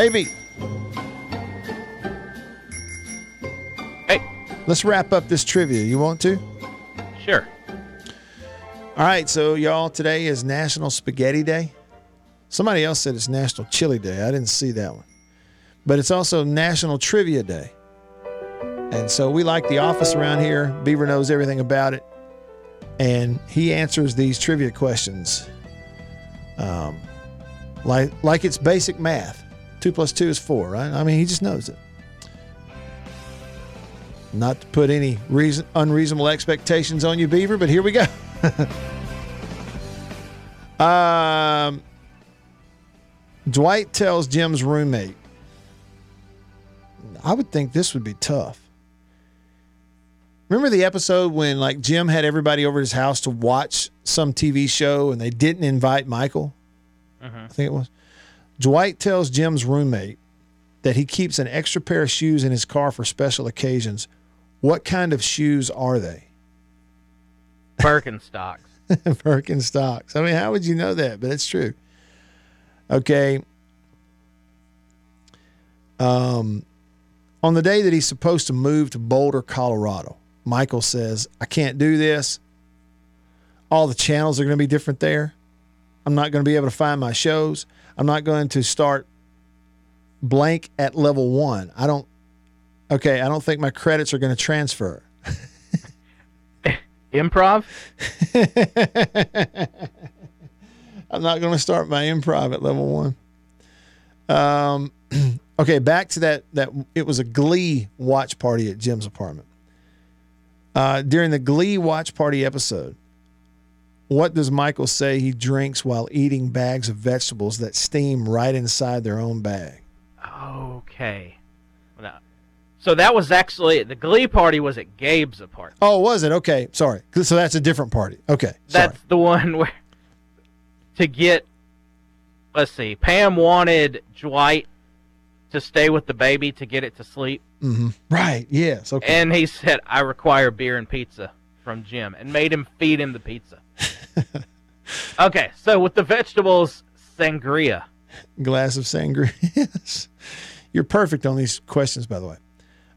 Hey, 0.00 0.08
B. 0.08 0.28
Hey, 4.08 4.22
Let's 4.66 4.82
wrap 4.82 5.12
up 5.12 5.28
this 5.28 5.44
trivia. 5.44 5.82
You 5.82 5.98
want 5.98 6.22
to? 6.22 6.38
sure. 7.22 7.46
All 8.96 9.04
right. 9.04 9.28
So, 9.28 9.56
y'all, 9.56 9.90
today 9.90 10.24
is 10.24 10.42
National 10.42 10.88
Spaghetti 10.88 11.42
Day. 11.42 11.70
Somebody 12.48 12.82
else 12.82 12.98
said 12.98 13.14
it's 13.14 13.28
National 13.28 13.66
Chili 13.66 13.98
Day. 13.98 14.22
I 14.22 14.30
didn't 14.30 14.48
see 14.48 14.70
that 14.70 14.94
one. 14.94 15.04
But 15.84 15.98
it's 15.98 16.10
also 16.10 16.44
National 16.44 16.96
Trivia 16.96 17.42
Day. 17.42 17.70
And 18.92 19.10
so 19.10 19.28
we 19.30 19.44
like 19.44 19.68
The 19.68 19.80
Office 19.80 20.14
around 20.14 20.40
here. 20.40 20.68
Beaver 20.82 21.06
knows 21.06 21.30
everything 21.30 21.60
about 21.60 21.92
it. 21.92 22.02
And 22.98 23.38
he 23.48 23.74
answers 23.74 24.14
these 24.14 24.38
trivia 24.38 24.70
questions 24.70 25.46
um, 26.56 26.98
like, 27.84 28.10
like 28.24 28.46
it's 28.46 28.56
basic 28.56 28.98
math. 28.98 29.44
Two 29.80 29.92
plus 29.92 30.12
two 30.12 30.28
is 30.28 30.38
four, 30.38 30.70
right? 30.70 30.92
I 30.92 31.02
mean, 31.04 31.18
he 31.18 31.24
just 31.24 31.42
knows 31.42 31.68
it. 31.68 31.76
Not 34.32 34.60
to 34.60 34.66
put 34.68 34.90
any 34.90 35.18
reason, 35.28 35.66
unreasonable 35.74 36.28
expectations 36.28 37.04
on 37.04 37.18
you, 37.18 37.26
Beaver, 37.26 37.56
but 37.56 37.68
here 37.68 37.82
we 37.82 37.92
go. 37.92 38.04
um, 40.84 41.82
Dwight 43.48 43.92
tells 43.92 44.28
Jim's 44.28 44.62
roommate, 44.62 45.16
I 47.24 47.34
would 47.34 47.50
think 47.50 47.72
this 47.72 47.92
would 47.94 48.04
be 48.04 48.14
tough. 48.14 48.60
Remember 50.48 50.68
the 50.68 50.84
episode 50.84 51.32
when 51.32 51.58
like 51.58 51.80
Jim 51.80 52.08
had 52.08 52.24
everybody 52.24 52.66
over 52.66 52.80
his 52.80 52.92
house 52.92 53.20
to 53.22 53.30
watch 53.30 53.90
some 54.04 54.32
TV 54.32 54.68
show 54.68 55.12
and 55.12 55.20
they 55.20 55.30
didn't 55.30 55.64
invite 55.64 56.06
Michael? 56.06 56.54
I 57.22 57.48
think 57.48 57.66
it 57.68 57.72
was. 57.72 57.90
Dwight 58.60 59.00
tells 59.00 59.30
Jim's 59.30 59.64
roommate 59.64 60.18
that 60.82 60.94
he 60.94 61.06
keeps 61.06 61.38
an 61.38 61.48
extra 61.48 61.80
pair 61.80 62.02
of 62.02 62.10
shoes 62.10 62.44
in 62.44 62.52
his 62.52 62.66
car 62.66 62.92
for 62.92 63.04
special 63.04 63.46
occasions. 63.46 64.06
What 64.60 64.84
kind 64.84 65.12
of 65.14 65.22
shoes 65.22 65.70
are 65.70 65.98
they? 65.98 66.24
Birkenstocks. 67.80 68.58
Birkenstocks. 68.88 70.14
I 70.14 70.20
mean, 70.20 70.34
how 70.34 70.52
would 70.52 70.66
you 70.66 70.74
know 70.74 70.92
that? 70.92 71.20
But 71.20 71.30
it's 71.30 71.46
true. 71.46 71.72
Okay. 72.90 73.42
Um, 75.98 76.64
on 77.42 77.54
the 77.54 77.62
day 77.62 77.80
that 77.82 77.92
he's 77.92 78.06
supposed 78.06 78.46
to 78.48 78.52
move 78.52 78.90
to 78.90 78.98
Boulder, 78.98 79.40
Colorado, 79.40 80.16
Michael 80.44 80.82
says, 80.82 81.26
I 81.40 81.46
can't 81.46 81.78
do 81.78 81.96
this. 81.96 82.40
All 83.70 83.86
the 83.86 83.94
channels 83.94 84.38
are 84.38 84.44
going 84.44 84.56
to 84.56 84.62
be 84.62 84.66
different 84.66 85.00
there. 85.00 85.32
I'm 86.04 86.14
not 86.14 86.30
going 86.30 86.44
to 86.44 86.48
be 86.48 86.56
able 86.56 86.66
to 86.66 86.76
find 86.76 87.00
my 87.00 87.12
shows. 87.12 87.64
I'm 88.00 88.06
not 88.06 88.24
going 88.24 88.48
to 88.48 88.62
start 88.62 89.06
blank 90.22 90.70
at 90.78 90.94
level 90.94 91.32
one. 91.32 91.70
I 91.76 91.86
don't, 91.86 92.08
okay, 92.90 93.20
I 93.20 93.28
don't 93.28 93.44
think 93.44 93.60
my 93.60 93.68
credits 93.68 94.14
are 94.14 94.18
going 94.18 94.34
to 94.34 94.42
transfer. 94.42 95.02
Improv? 97.12 97.66
I'm 101.10 101.20
not 101.20 101.40
going 101.40 101.52
to 101.52 101.58
start 101.58 101.90
my 101.90 102.04
improv 102.04 102.54
at 102.54 102.62
level 102.62 102.88
one. 102.88 103.16
Um, 104.30 104.92
okay, 105.58 105.78
back 105.78 106.08
to 106.10 106.20
that. 106.20 106.44
That 106.54 106.70
it 106.94 107.04
was 107.04 107.18
a 107.18 107.24
Glee 107.24 107.88
watch 107.98 108.38
party 108.38 108.70
at 108.70 108.78
Jim's 108.78 109.04
apartment. 109.04 109.46
Uh, 110.74 111.02
during 111.02 111.32
the 111.32 111.38
Glee 111.38 111.76
watch 111.76 112.14
party 112.14 112.46
episode, 112.46 112.96
what 114.10 114.34
does 114.34 114.50
Michael 114.50 114.88
say 114.88 115.20
he 115.20 115.30
drinks 115.30 115.84
while 115.84 116.08
eating 116.10 116.48
bags 116.48 116.88
of 116.88 116.96
vegetables 116.96 117.58
that 117.58 117.76
steam 117.76 118.28
right 118.28 118.56
inside 118.56 119.04
their 119.04 119.20
own 119.20 119.40
bag? 119.40 119.82
Okay. 120.42 121.36
So 122.82 122.94
that 122.94 123.14
was 123.14 123.30
actually 123.30 123.82
the 123.84 123.94
Glee 123.94 124.26
party 124.26 124.58
was 124.58 124.78
at 124.78 124.96
Gabe's 124.96 125.40
apartment. 125.40 125.76
Oh, 125.82 125.98
was 125.98 126.22
it? 126.22 126.32
Okay, 126.32 126.68
sorry. 126.72 127.02
So 127.14 127.36
that's 127.36 127.54
a 127.54 127.60
different 127.60 127.92
party. 127.92 128.16
Okay, 128.28 128.54
sorry. 128.68 128.88
That's 128.88 129.02
the 129.08 129.18
one 129.18 129.58
where 129.58 129.72
to 130.96 131.06
get. 131.06 131.46
Let's 132.54 132.72
see. 132.72 132.96
Pam 132.96 133.36
wanted 133.36 134.02
Dwight 134.18 134.66
to 135.52 135.60
stay 135.60 135.90
with 135.90 136.06
the 136.06 136.14
baby 136.14 136.52
to 136.52 136.66
get 136.66 136.82
it 136.82 136.96
to 136.96 137.04
sleep. 137.04 137.42
Mm-hmm. 137.62 137.90
Right. 138.08 138.46
Yes. 138.48 138.92
Okay. 138.92 139.06
And 139.06 139.32
he 139.32 139.46
said, 139.46 139.80
I 139.86 140.00
require 140.00 140.50
beer 140.50 140.78
and 140.78 140.88
pizza 140.88 141.32
from 141.62 141.84
Jim 141.84 142.14
and 142.18 142.32
made 142.32 142.52
him 142.52 142.66
feed 142.78 143.00
him 143.00 143.12
the 143.12 143.20
pizza. 143.20 143.58
okay, 145.20 145.50
so 145.56 145.78
with 145.78 145.94
the 145.94 146.02
vegetables, 146.02 146.82
sangria. 147.18 147.84
glass 148.42 148.76
of 148.76 148.84
sangria. 148.84 149.32
Yes. 149.56 150.08
You're 150.72 150.84
perfect 150.84 151.26
on 151.26 151.36
these 151.36 151.60
questions, 151.66 152.06
by 152.06 152.20
the 152.20 152.26
way. 152.28 152.36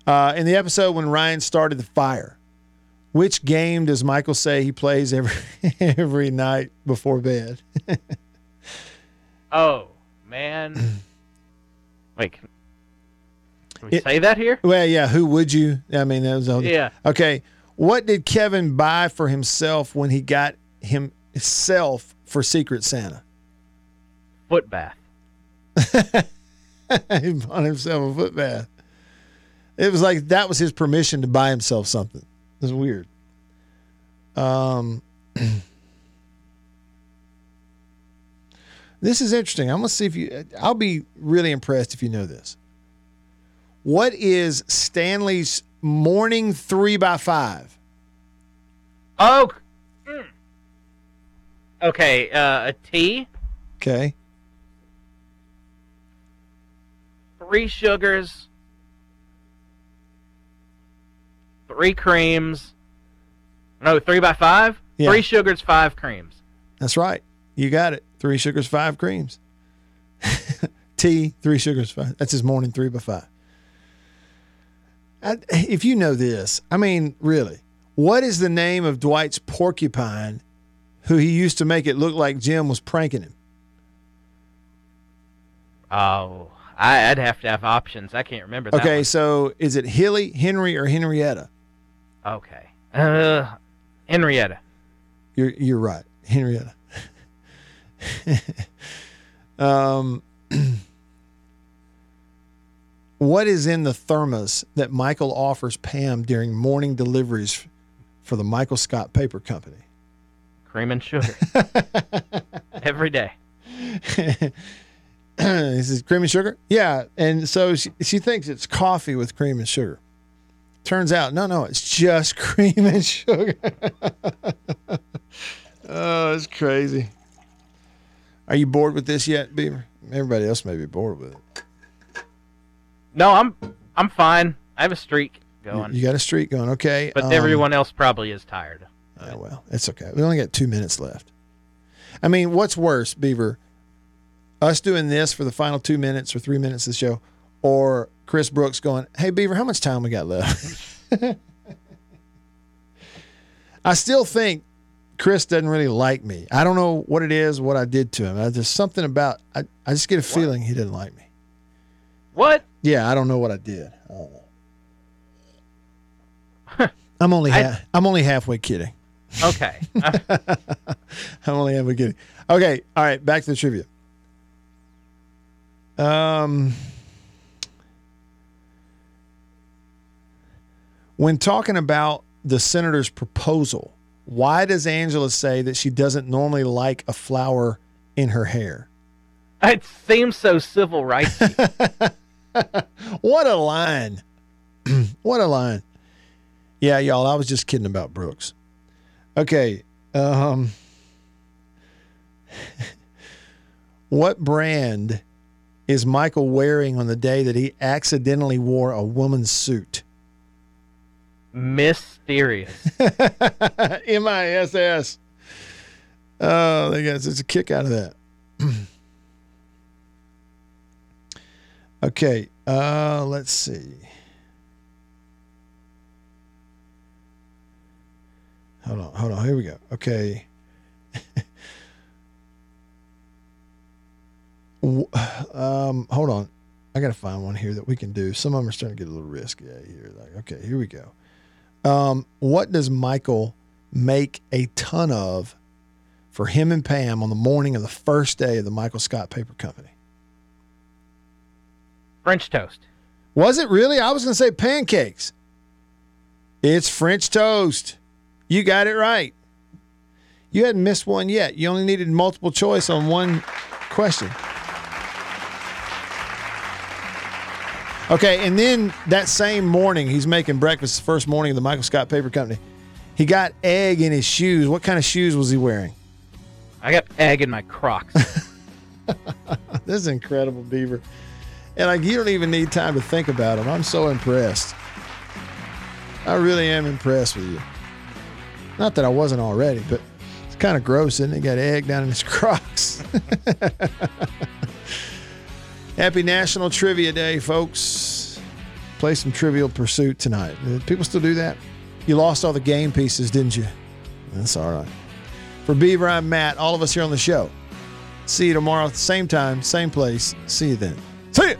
Uh, 0.05 0.33
in 0.35 0.45
the 0.45 0.55
episode 0.55 0.91
when 0.91 1.09
Ryan 1.09 1.39
started 1.39 1.79
the 1.79 1.83
fire, 1.83 2.37
which 3.13 3.43
game 3.43 3.85
does 3.85 4.03
Michael 4.03 4.33
say 4.35 4.63
he 4.63 4.71
plays 4.71 5.11
every 5.13 5.31
every 5.79 6.29
night 6.29 6.71
before 6.85 7.19
bed? 7.19 7.61
Oh, 9.51 9.87
man. 10.27 10.75
Wait, 12.17 12.31
can, 12.33 12.47
can 13.75 13.89
we 13.89 13.97
It- 13.97 14.03
say 14.03 14.19
that 14.19 14.37
here? 14.37 14.59
well, 14.63 14.85
yeah. 14.85 15.07
Who 15.07 15.25
would 15.27 15.51
you? 15.51 15.79
I 15.91 16.03
mean, 16.03 16.23
that 16.23 16.35
was 16.35 16.49
all. 16.49 16.63
Yeah. 16.63 16.89
Okay. 17.05 17.41
What 17.75 18.05
did 18.05 18.25
Kevin 18.25 18.75
buy 18.75 19.07
for 19.07 19.27
himself 19.27 19.95
when 19.95 20.09
he 20.09 20.21
got 20.21 20.55
himself 20.81 22.13
for 22.25 22.43
Secret 22.43 22.83
Santa? 22.83 23.23
Foot 24.49 24.69
bath. 24.69 24.95
he 27.21 27.33
bought 27.33 27.63
himself 27.63 28.11
a 28.11 28.15
foot 28.15 28.35
bath. 28.35 28.69
It 29.77 29.91
was 29.91 30.01
like 30.01 30.27
that 30.27 30.47
was 30.47 30.59
his 30.59 30.71
permission 30.71 31.21
to 31.21 31.27
buy 31.27 31.49
himself 31.49 31.87
something. 31.87 32.21
It 32.21 32.61
was 32.61 32.73
weird. 32.73 33.07
Um, 34.35 35.01
this 39.01 39.19
is 39.21 39.33
interesting. 39.33 39.71
I'm 39.71 39.77
gonna 39.77 39.89
see 39.89 40.05
if 40.05 40.15
you. 40.15 40.45
I'll 40.59 40.75
be 40.75 41.05
really 41.15 41.49
impressed 41.51 41.95
if 41.95 42.03
you 42.03 42.09
know 42.09 42.27
this. 42.27 42.55
What 43.83 44.13
is 44.13 44.63
Stanley's 44.67 45.61
morning 45.81 46.53
three 46.53 46.97
by 46.97 47.17
five? 47.17 47.77
Oh. 49.19 49.49
mm. 50.07 50.25
Okay, 51.81 52.31
uh, 52.31 52.69
a 52.69 52.73
tea, 52.91 53.27
Okay. 53.77 54.15
three 57.39 57.67
sugars, 57.67 58.47
three 61.67 61.93
creams. 61.93 62.73
No, 63.81 63.99
three 63.99 64.21
by 64.21 64.31
five. 64.33 64.81
Yeah. 64.97 65.09
Three 65.09 65.21
sugars, 65.21 65.59
five 65.59 65.95
creams. 65.97 66.35
That's 66.79 66.95
right. 66.95 67.21
You 67.55 67.69
got 67.69 67.91
it. 67.93 68.03
Three 68.19 68.37
sugars, 68.37 68.65
five 68.65 68.97
creams. 68.97 69.39
Tea, 70.97 71.33
three 71.41 71.57
sugars, 71.57 71.91
five. 71.91 72.17
That's 72.17 72.31
his 72.31 72.43
morning 72.43 72.71
three 72.71 72.87
by 72.87 72.99
five. 72.99 73.27
I, 75.23 75.37
if 75.49 75.85
you 75.85 75.95
know 75.95 76.13
this, 76.13 76.61
I 76.69 76.77
mean, 76.77 77.15
really, 77.19 77.59
what 77.95 78.23
is 78.23 78.39
the 78.39 78.49
name 78.49 78.83
of 78.83 78.99
Dwight's 78.99 79.39
porcupine 79.39 80.41
who 81.03 81.17
he 81.17 81.29
used 81.29 81.57
to 81.59 81.65
make 81.65 81.87
it 81.87 81.95
look 81.95 82.13
like 82.13 82.37
Jim 82.37 82.67
was 82.67 82.79
pranking 82.79 83.21
him? 83.21 83.33
Oh, 85.89 86.49
I, 86.77 87.11
I'd 87.11 87.19
have 87.19 87.39
to 87.41 87.49
have 87.49 87.63
options. 87.63 88.13
I 88.13 88.23
can't 88.23 88.43
remember 88.43 88.71
that. 88.71 88.81
Okay, 88.81 88.97
one. 88.97 89.03
so 89.05 89.53
is 89.59 89.75
it 89.75 89.85
Hilly, 89.85 90.31
Henry, 90.31 90.75
or 90.75 90.85
Henrietta? 90.85 91.49
Okay. 92.25 92.67
Uh, 92.93 93.55
Henrietta. 94.09 94.59
You're 95.35 95.51
you're 95.51 95.79
right, 95.79 96.03
Henrietta. 96.27 96.73
um, 99.59 100.21
what 103.27 103.47
is 103.47 103.67
in 103.67 103.83
the 103.83 103.93
thermos 103.93 104.65
that 104.75 104.91
Michael 104.91 105.33
offers 105.33 105.77
Pam 105.77 106.23
during 106.23 106.53
morning 106.53 106.95
deliveries 106.95 107.65
for 108.23 108.35
the 108.35 108.43
Michael 108.43 108.77
Scott 108.77 109.13
Paper 109.13 109.39
Company? 109.39 109.77
Cream 110.65 110.91
and 110.91 111.03
sugar. 111.03 111.35
Every 112.83 113.09
day. 113.09 113.31
Is 115.37 115.91
it 115.91 116.05
cream 116.05 116.21
and 116.21 116.31
sugar? 116.31 116.57
Yeah, 116.69 117.05
and 117.17 117.47
so 117.49 117.75
she, 117.75 117.91
she 118.01 118.19
thinks 118.19 118.47
it's 118.47 118.67
coffee 118.67 119.15
with 119.15 119.35
cream 119.35 119.59
and 119.59 119.67
sugar. 119.67 119.99
Turns 120.83 121.13
out, 121.13 121.33
no, 121.33 121.47
no, 121.47 121.63
it's 121.65 121.95
just 121.95 122.35
cream 122.37 122.73
and 122.77 123.03
sugar. 123.03 123.55
oh, 125.89 126.33
it's 126.33 126.47
crazy. 126.47 127.09
Are 128.47 128.55
you 128.55 128.65
bored 128.65 128.93
with 128.93 129.05
this 129.05 129.27
yet, 129.27 129.55
Beaver? 129.55 129.85
Everybody 130.11 130.45
else 130.45 130.65
may 130.65 130.75
be 130.75 130.85
bored 130.85 131.19
with 131.19 131.31
it. 131.33 131.63
No, 133.13 133.31
I'm 133.31 133.55
I'm 133.95 134.09
fine. 134.09 134.55
I 134.77 134.81
have 134.81 134.91
a 134.91 134.95
streak 134.97 135.39
going. 135.63 135.93
you 135.93 136.01
got 136.01 136.15
a 136.15 136.19
streak 136.19 136.49
going, 136.49 136.69
okay? 136.71 137.11
but 137.13 137.25
um, 137.25 137.31
everyone 137.31 137.73
else 137.73 137.91
probably 137.91 138.31
is 138.31 138.43
tired. 138.43 138.85
Yeah, 139.21 139.35
well, 139.35 139.63
it's 139.71 139.87
okay. 139.89 140.11
We 140.15 140.21
only 140.23 140.37
got 140.37 140.51
two 140.51 140.67
minutes 140.67 140.99
left. 140.99 141.31
I 142.21 142.27
mean, 142.27 142.51
what's 142.51 142.75
worse, 142.75 143.13
Beaver? 143.13 143.57
Us 144.61 144.81
doing 144.81 145.07
this 145.07 145.31
for 145.33 145.43
the 145.43 145.51
final 145.51 145.79
two 145.79 145.97
minutes 145.97 146.35
or 146.35 146.39
three 146.39 146.57
minutes 146.57 146.87
of 146.87 146.91
the 146.93 146.97
show, 146.97 147.21
or 147.61 148.09
Chris 148.25 148.49
Brooks 148.49 148.79
going, 148.79 149.07
"Hey, 149.17 149.29
Beaver, 149.29 149.55
how 149.55 149.63
much 149.63 149.79
time 149.79 150.03
we 150.03 150.09
got 150.09 150.27
left?" 150.27 150.99
I 153.85 153.93
still 153.93 154.23
think 154.25 154.63
Chris 155.17 155.45
doesn't 155.45 155.67
really 155.67 155.87
like 155.87 156.23
me. 156.23 156.47
I 156.51 156.63
don't 156.63 156.75
know 156.75 157.01
what 157.07 157.23
it 157.23 157.31
is, 157.31 157.59
what 157.59 157.77
I 157.77 157.85
did 157.85 158.11
to 158.13 158.23
him. 158.25 158.37
I, 158.37 158.49
there's 158.49 158.67
something 158.67 159.03
about 159.03 159.41
I, 159.55 159.63
I 159.85 159.91
just 159.91 160.07
get 160.07 160.19
a 160.19 160.23
feeling 160.23 160.61
he 160.61 160.73
didn't 160.73 160.93
like 160.93 161.15
me. 161.15 161.27
What? 162.33 162.63
Yeah, 162.83 163.09
I 163.09 163.15
don't 163.15 163.27
know 163.27 163.39
what 163.39 163.49
I 163.49 163.57
did. 163.57 163.91
I. 164.09 164.27
I'm 167.19 167.33
only 167.33 167.51
I- 167.51 167.63
ha- 167.63 167.81
I'm 167.93 168.05
only 168.05 168.21
halfway 168.21 168.59
kidding. 168.59 168.93
Okay. 169.43 169.79
I'm 170.03 170.57
only 171.47 171.75
ever 171.75 171.93
kidding. 171.95 172.15
Okay, 172.49 172.81
all 172.95 173.03
right, 173.03 173.23
back 173.23 173.43
to 173.43 173.51
the 173.51 173.55
trivia. 173.55 173.83
Um, 175.97 176.73
when 181.15 181.37
talking 181.37 181.77
about 181.77 182.23
the 182.43 182.59
senator's 182.59 183.09
proposal, 183.09 183.93
why 184.25 184.65
does 184.65 184.85
Angela 184.85 185.29
say 185.29 185.61
that 185.61 185.77
she 185.77 185.89
doesn't 185.89 186.27
normally 186.27 186.63
like 186.63 187.03
a 187.07 187.13
flower 187.13 187.79
in 188.15 188.29
her 188.29 188.45
hair? 188.45 188.89
it 189.63 189.83
seems 189.85 190.35
so 190.35 190.59
civil 190.59 191.05
rights. 191.05 191.41
What 193.21 193.47
a 193.47 193.55
line! 193.55 194.21
what 195.21 195.39
a 195.39 195.45
line! 195.45 195.83
Yeah, 196.79 196.99
y'all, 196.99 197.25
I 197.25 197.35
was 197.35 197.47
just 197.47 197.67
kidding 197.67 197.85
about 197.85 198.13
Brooks. 198.13 198.53
Okay, 199.37 199.83
um, 200.13 200.71
what 204.09 204.39
brand 204.39 205.21
is 205.87 206.05
Michael 206.05 206.49
wearing 206.49 206.97
on 206.97 207.07
the 207.07 207.15
day 207.15 207.43
that 207.43 207.55
he 207.55 207.73
accidentally 207.79 208.59
wore 208.59 208.91
a 208.91 209.03
woman's 209.03 209.51
suit? 209.51 210.03
Mysterious. 211.53 212.71
M 212.99 214.27
I 214.27 214.47
S 214.47 214.75
S. 214.75 215.19
Oh, 216.41 216.89
they 216.89 217.03
got 217.03 217.21
such 217.21 217.39
a 217.39 217.43
kick 217.43 217.71
out 217.71 217.85
of 217.85 217.91
that. 217.91 218.15
okay, 222.03 222.49
uh, 222.67 223.25
let's 223.25 223.51
see. 223.51 223.95
Hold 228.85 228.99
on, 228.99 229.13
hold 229.13 229.31
on. 229.31 229.45
Here 229.45 229.55
we 229.55 229.63
go. 229.63 229.77
Okay. 229.91 230.45
Um, 234.83 236.07
hold 236.09 236.29
on. 236.29 236.49
I 236.93 236.99
got 236.99 237.07
to 237.07 237.13
find 237.13 237.43
one 237.43 237.55
here 237.55 237.73
that 237.73 237.87
we 237.87 237.95
can 237.95 238.11
do. 238.11 238.33
Some 238.33 238.53
of 238.53 238.59
them 238.59 238.67
are 238.67 238.71
starting 238.73 238.97
to 238.97 239.03
get 239.03 239.09
a 239.09 239.13
little 239.13 239.29
risky 239.29 239.65
here. 239.65 240.11
Like, 240.19 240.35
okay, 240.39 240.65
here 240.65 240.77
we 240.77 240.87
go. 240.87 241.11
Um, 241.89 242.25
what 242.39 242.71
does 242.71 242.89
Michael 242.89 243.55
make 243.93 244.41
a 244.51 244.65
ton 244.75 245.11
of 245.11 245.55
for 246.31 246.47
him 246.47 246.71
and 246.71 246.83
Pam 246.83 247.23
on 247.23 247.29
the 247.29 247.35
morning 247.35 247.75
of 247.75 247.81
the 247.81 247.87
first 247.87 248.37
day 248.37 248.57
of 248.57 248.65
the 248.65 248.71
Michael 248.71 248.99
Scott 248.99 249.29
Paper 249.29 249.53
Company? 249.53 249.92
French 252.23 252.49
toast. 252.49 252.79
Was 253.35 253.57
it 253.57 253.69
really? 253.69 253.99
I 253.99 254.11
was 254.11 254.23
going 254.23 254.31
to 254.31 254.35
say 254.35 254.51
pancakes. 254.51 255.33
It's 256.61 256.87
French 256.87 257.29
toast. 257.29 257.97
You 258.47 258.63
got 258.63 258.87
it 258.87 258.93
right. 258.93 259.33
You 260.51 260.65
hadn't 260.65 260.83
missed 260.83 261.07
one 261.07 261.29
yet. 261.29 261.57
You 261.57 261.67
only 261.69 261.83
needed 261.83 262.07
multiple 262.07 262.51
choice 262.51 262.89
on 262.89 263.07
one 263.07 263.41
question. 263.89 264.29
Okay, 268.11 268.45
and 268.45 268.59
then 268.59 268.93
that 269.07 269.27
same 269.27 269.65
morning, 269.65 270.07
he's 270.07 270.27
making 270.27 270.59
breakfast 270.59 270.97
the 270.97 271.03
first 271.03 271.27
morning 271.27 271.51
of 271.51 271.55
the 271.55 271.61
Michael 271.61 271.83
Scott 271.83 272.09
Paper 272.09 272.29
Company. 272.29 272.59
He 273.15 273.25
got 273.25 273.53
egg 273.63 274.01
in 274.01 274.11
his 274.11 274.25
shoes. 274.25 274.67
What 274.67 274.83
kind 274.83 274.97
of 274.99 275.05
shoes 275.05 275.35
was 275.35 275.49
he 275.49 275.57
wearing? 275.57 275.93
I 276.81 276.91
got 276.91 277.05
egg 277.17 277.41
in 277.41 277.49
my 277.49 277.61
Crocs. 277.63 278.13
This 279.85 279.97
is 279.97 280.07
incredible, 280.07 280.61
Beaver. 280.63 281.01
And 281.77 281.87
like 281.87 282.03
you 282.03 282.15
don't 282.17 282.27
even 282.29 282.51
need 282.51 282.71
time 282.71 282.93
to 282.95 283.01
think 283.01 283.27
about 283.27 283.57
them. 283.57 283.67
I'm 283.67 283.83
so 283.83 284.09
impressed. 284.09 284.75
I 286.25 286.35
really 286.35 286.67
am 286.69 286.85
impressed 286.85 287.35
with 287.35 287.45
you. 287.49 287.59
Not 288.79 288.95
that 288.95 289.05
I 289.05 289.09
wasn't 289.09 289.41
already, 289.41 289.83
but 289.89 290.01
it's 290.45 290.55
kind 290.55 290.77
of 290.77 290.83
gross, 290.83 291.19
isn't 291.19 291.33
it? 291.33 291.41
Got 291.41 291.57
egg 291.57 291.87
down 291.87 292.03
in 292.03 292.09
his 292.09 292.23
Crocs. 292.23 293.03
Happy 295.97 296.23
National 296.23 296.69
Trivia 296.69 297.11
Day, 297.11 297.39
folks. 297.39 298.39
Play 298.99 299.15
some 299.15 299.31
Trivial 299.31 299.69
Pursuit 299.69 300.17
tonight. 300.17 300.55
Uh, 300.65 300.79
People 300.87 301.03
still 301.03 301.21
do 301.21 301.33
that? 301.35 301.57
You 302.07 302.15
lost 302.15 302.43
all 302.45 302.53
the 302.53 302.59
game 302.59 302.91
pieces, 302.91 303.29
didn't 303.29 303.55
you? 303.55 303.65
That's 304.33 304.57
all 304.57 304.71
right. 304.71 304.87
For 305.65 305.75
Beaver, 305.75 306.07
I'm 306.09 306.27
Matt. 306.27 306.57
All 306.57 306.73
of 306.73 306.81
us 306.81 306.93
here 306.93 307.03
on 307.03 307.11
the 307.11 307.17
show. 307.17 307.49
See 308.25 308.47
you 308.47 308.53
tomorrow 308.53 308.85
at 308.85 308.93
the 308.93 308.97
same 308.97 309.27
time, 309.27 309.61
same 309.61 309.89
place. 309.89 310.33
See 310.47 310.69
you 310.69 310.75
then. 310.77 310.95
是 311.33 311.57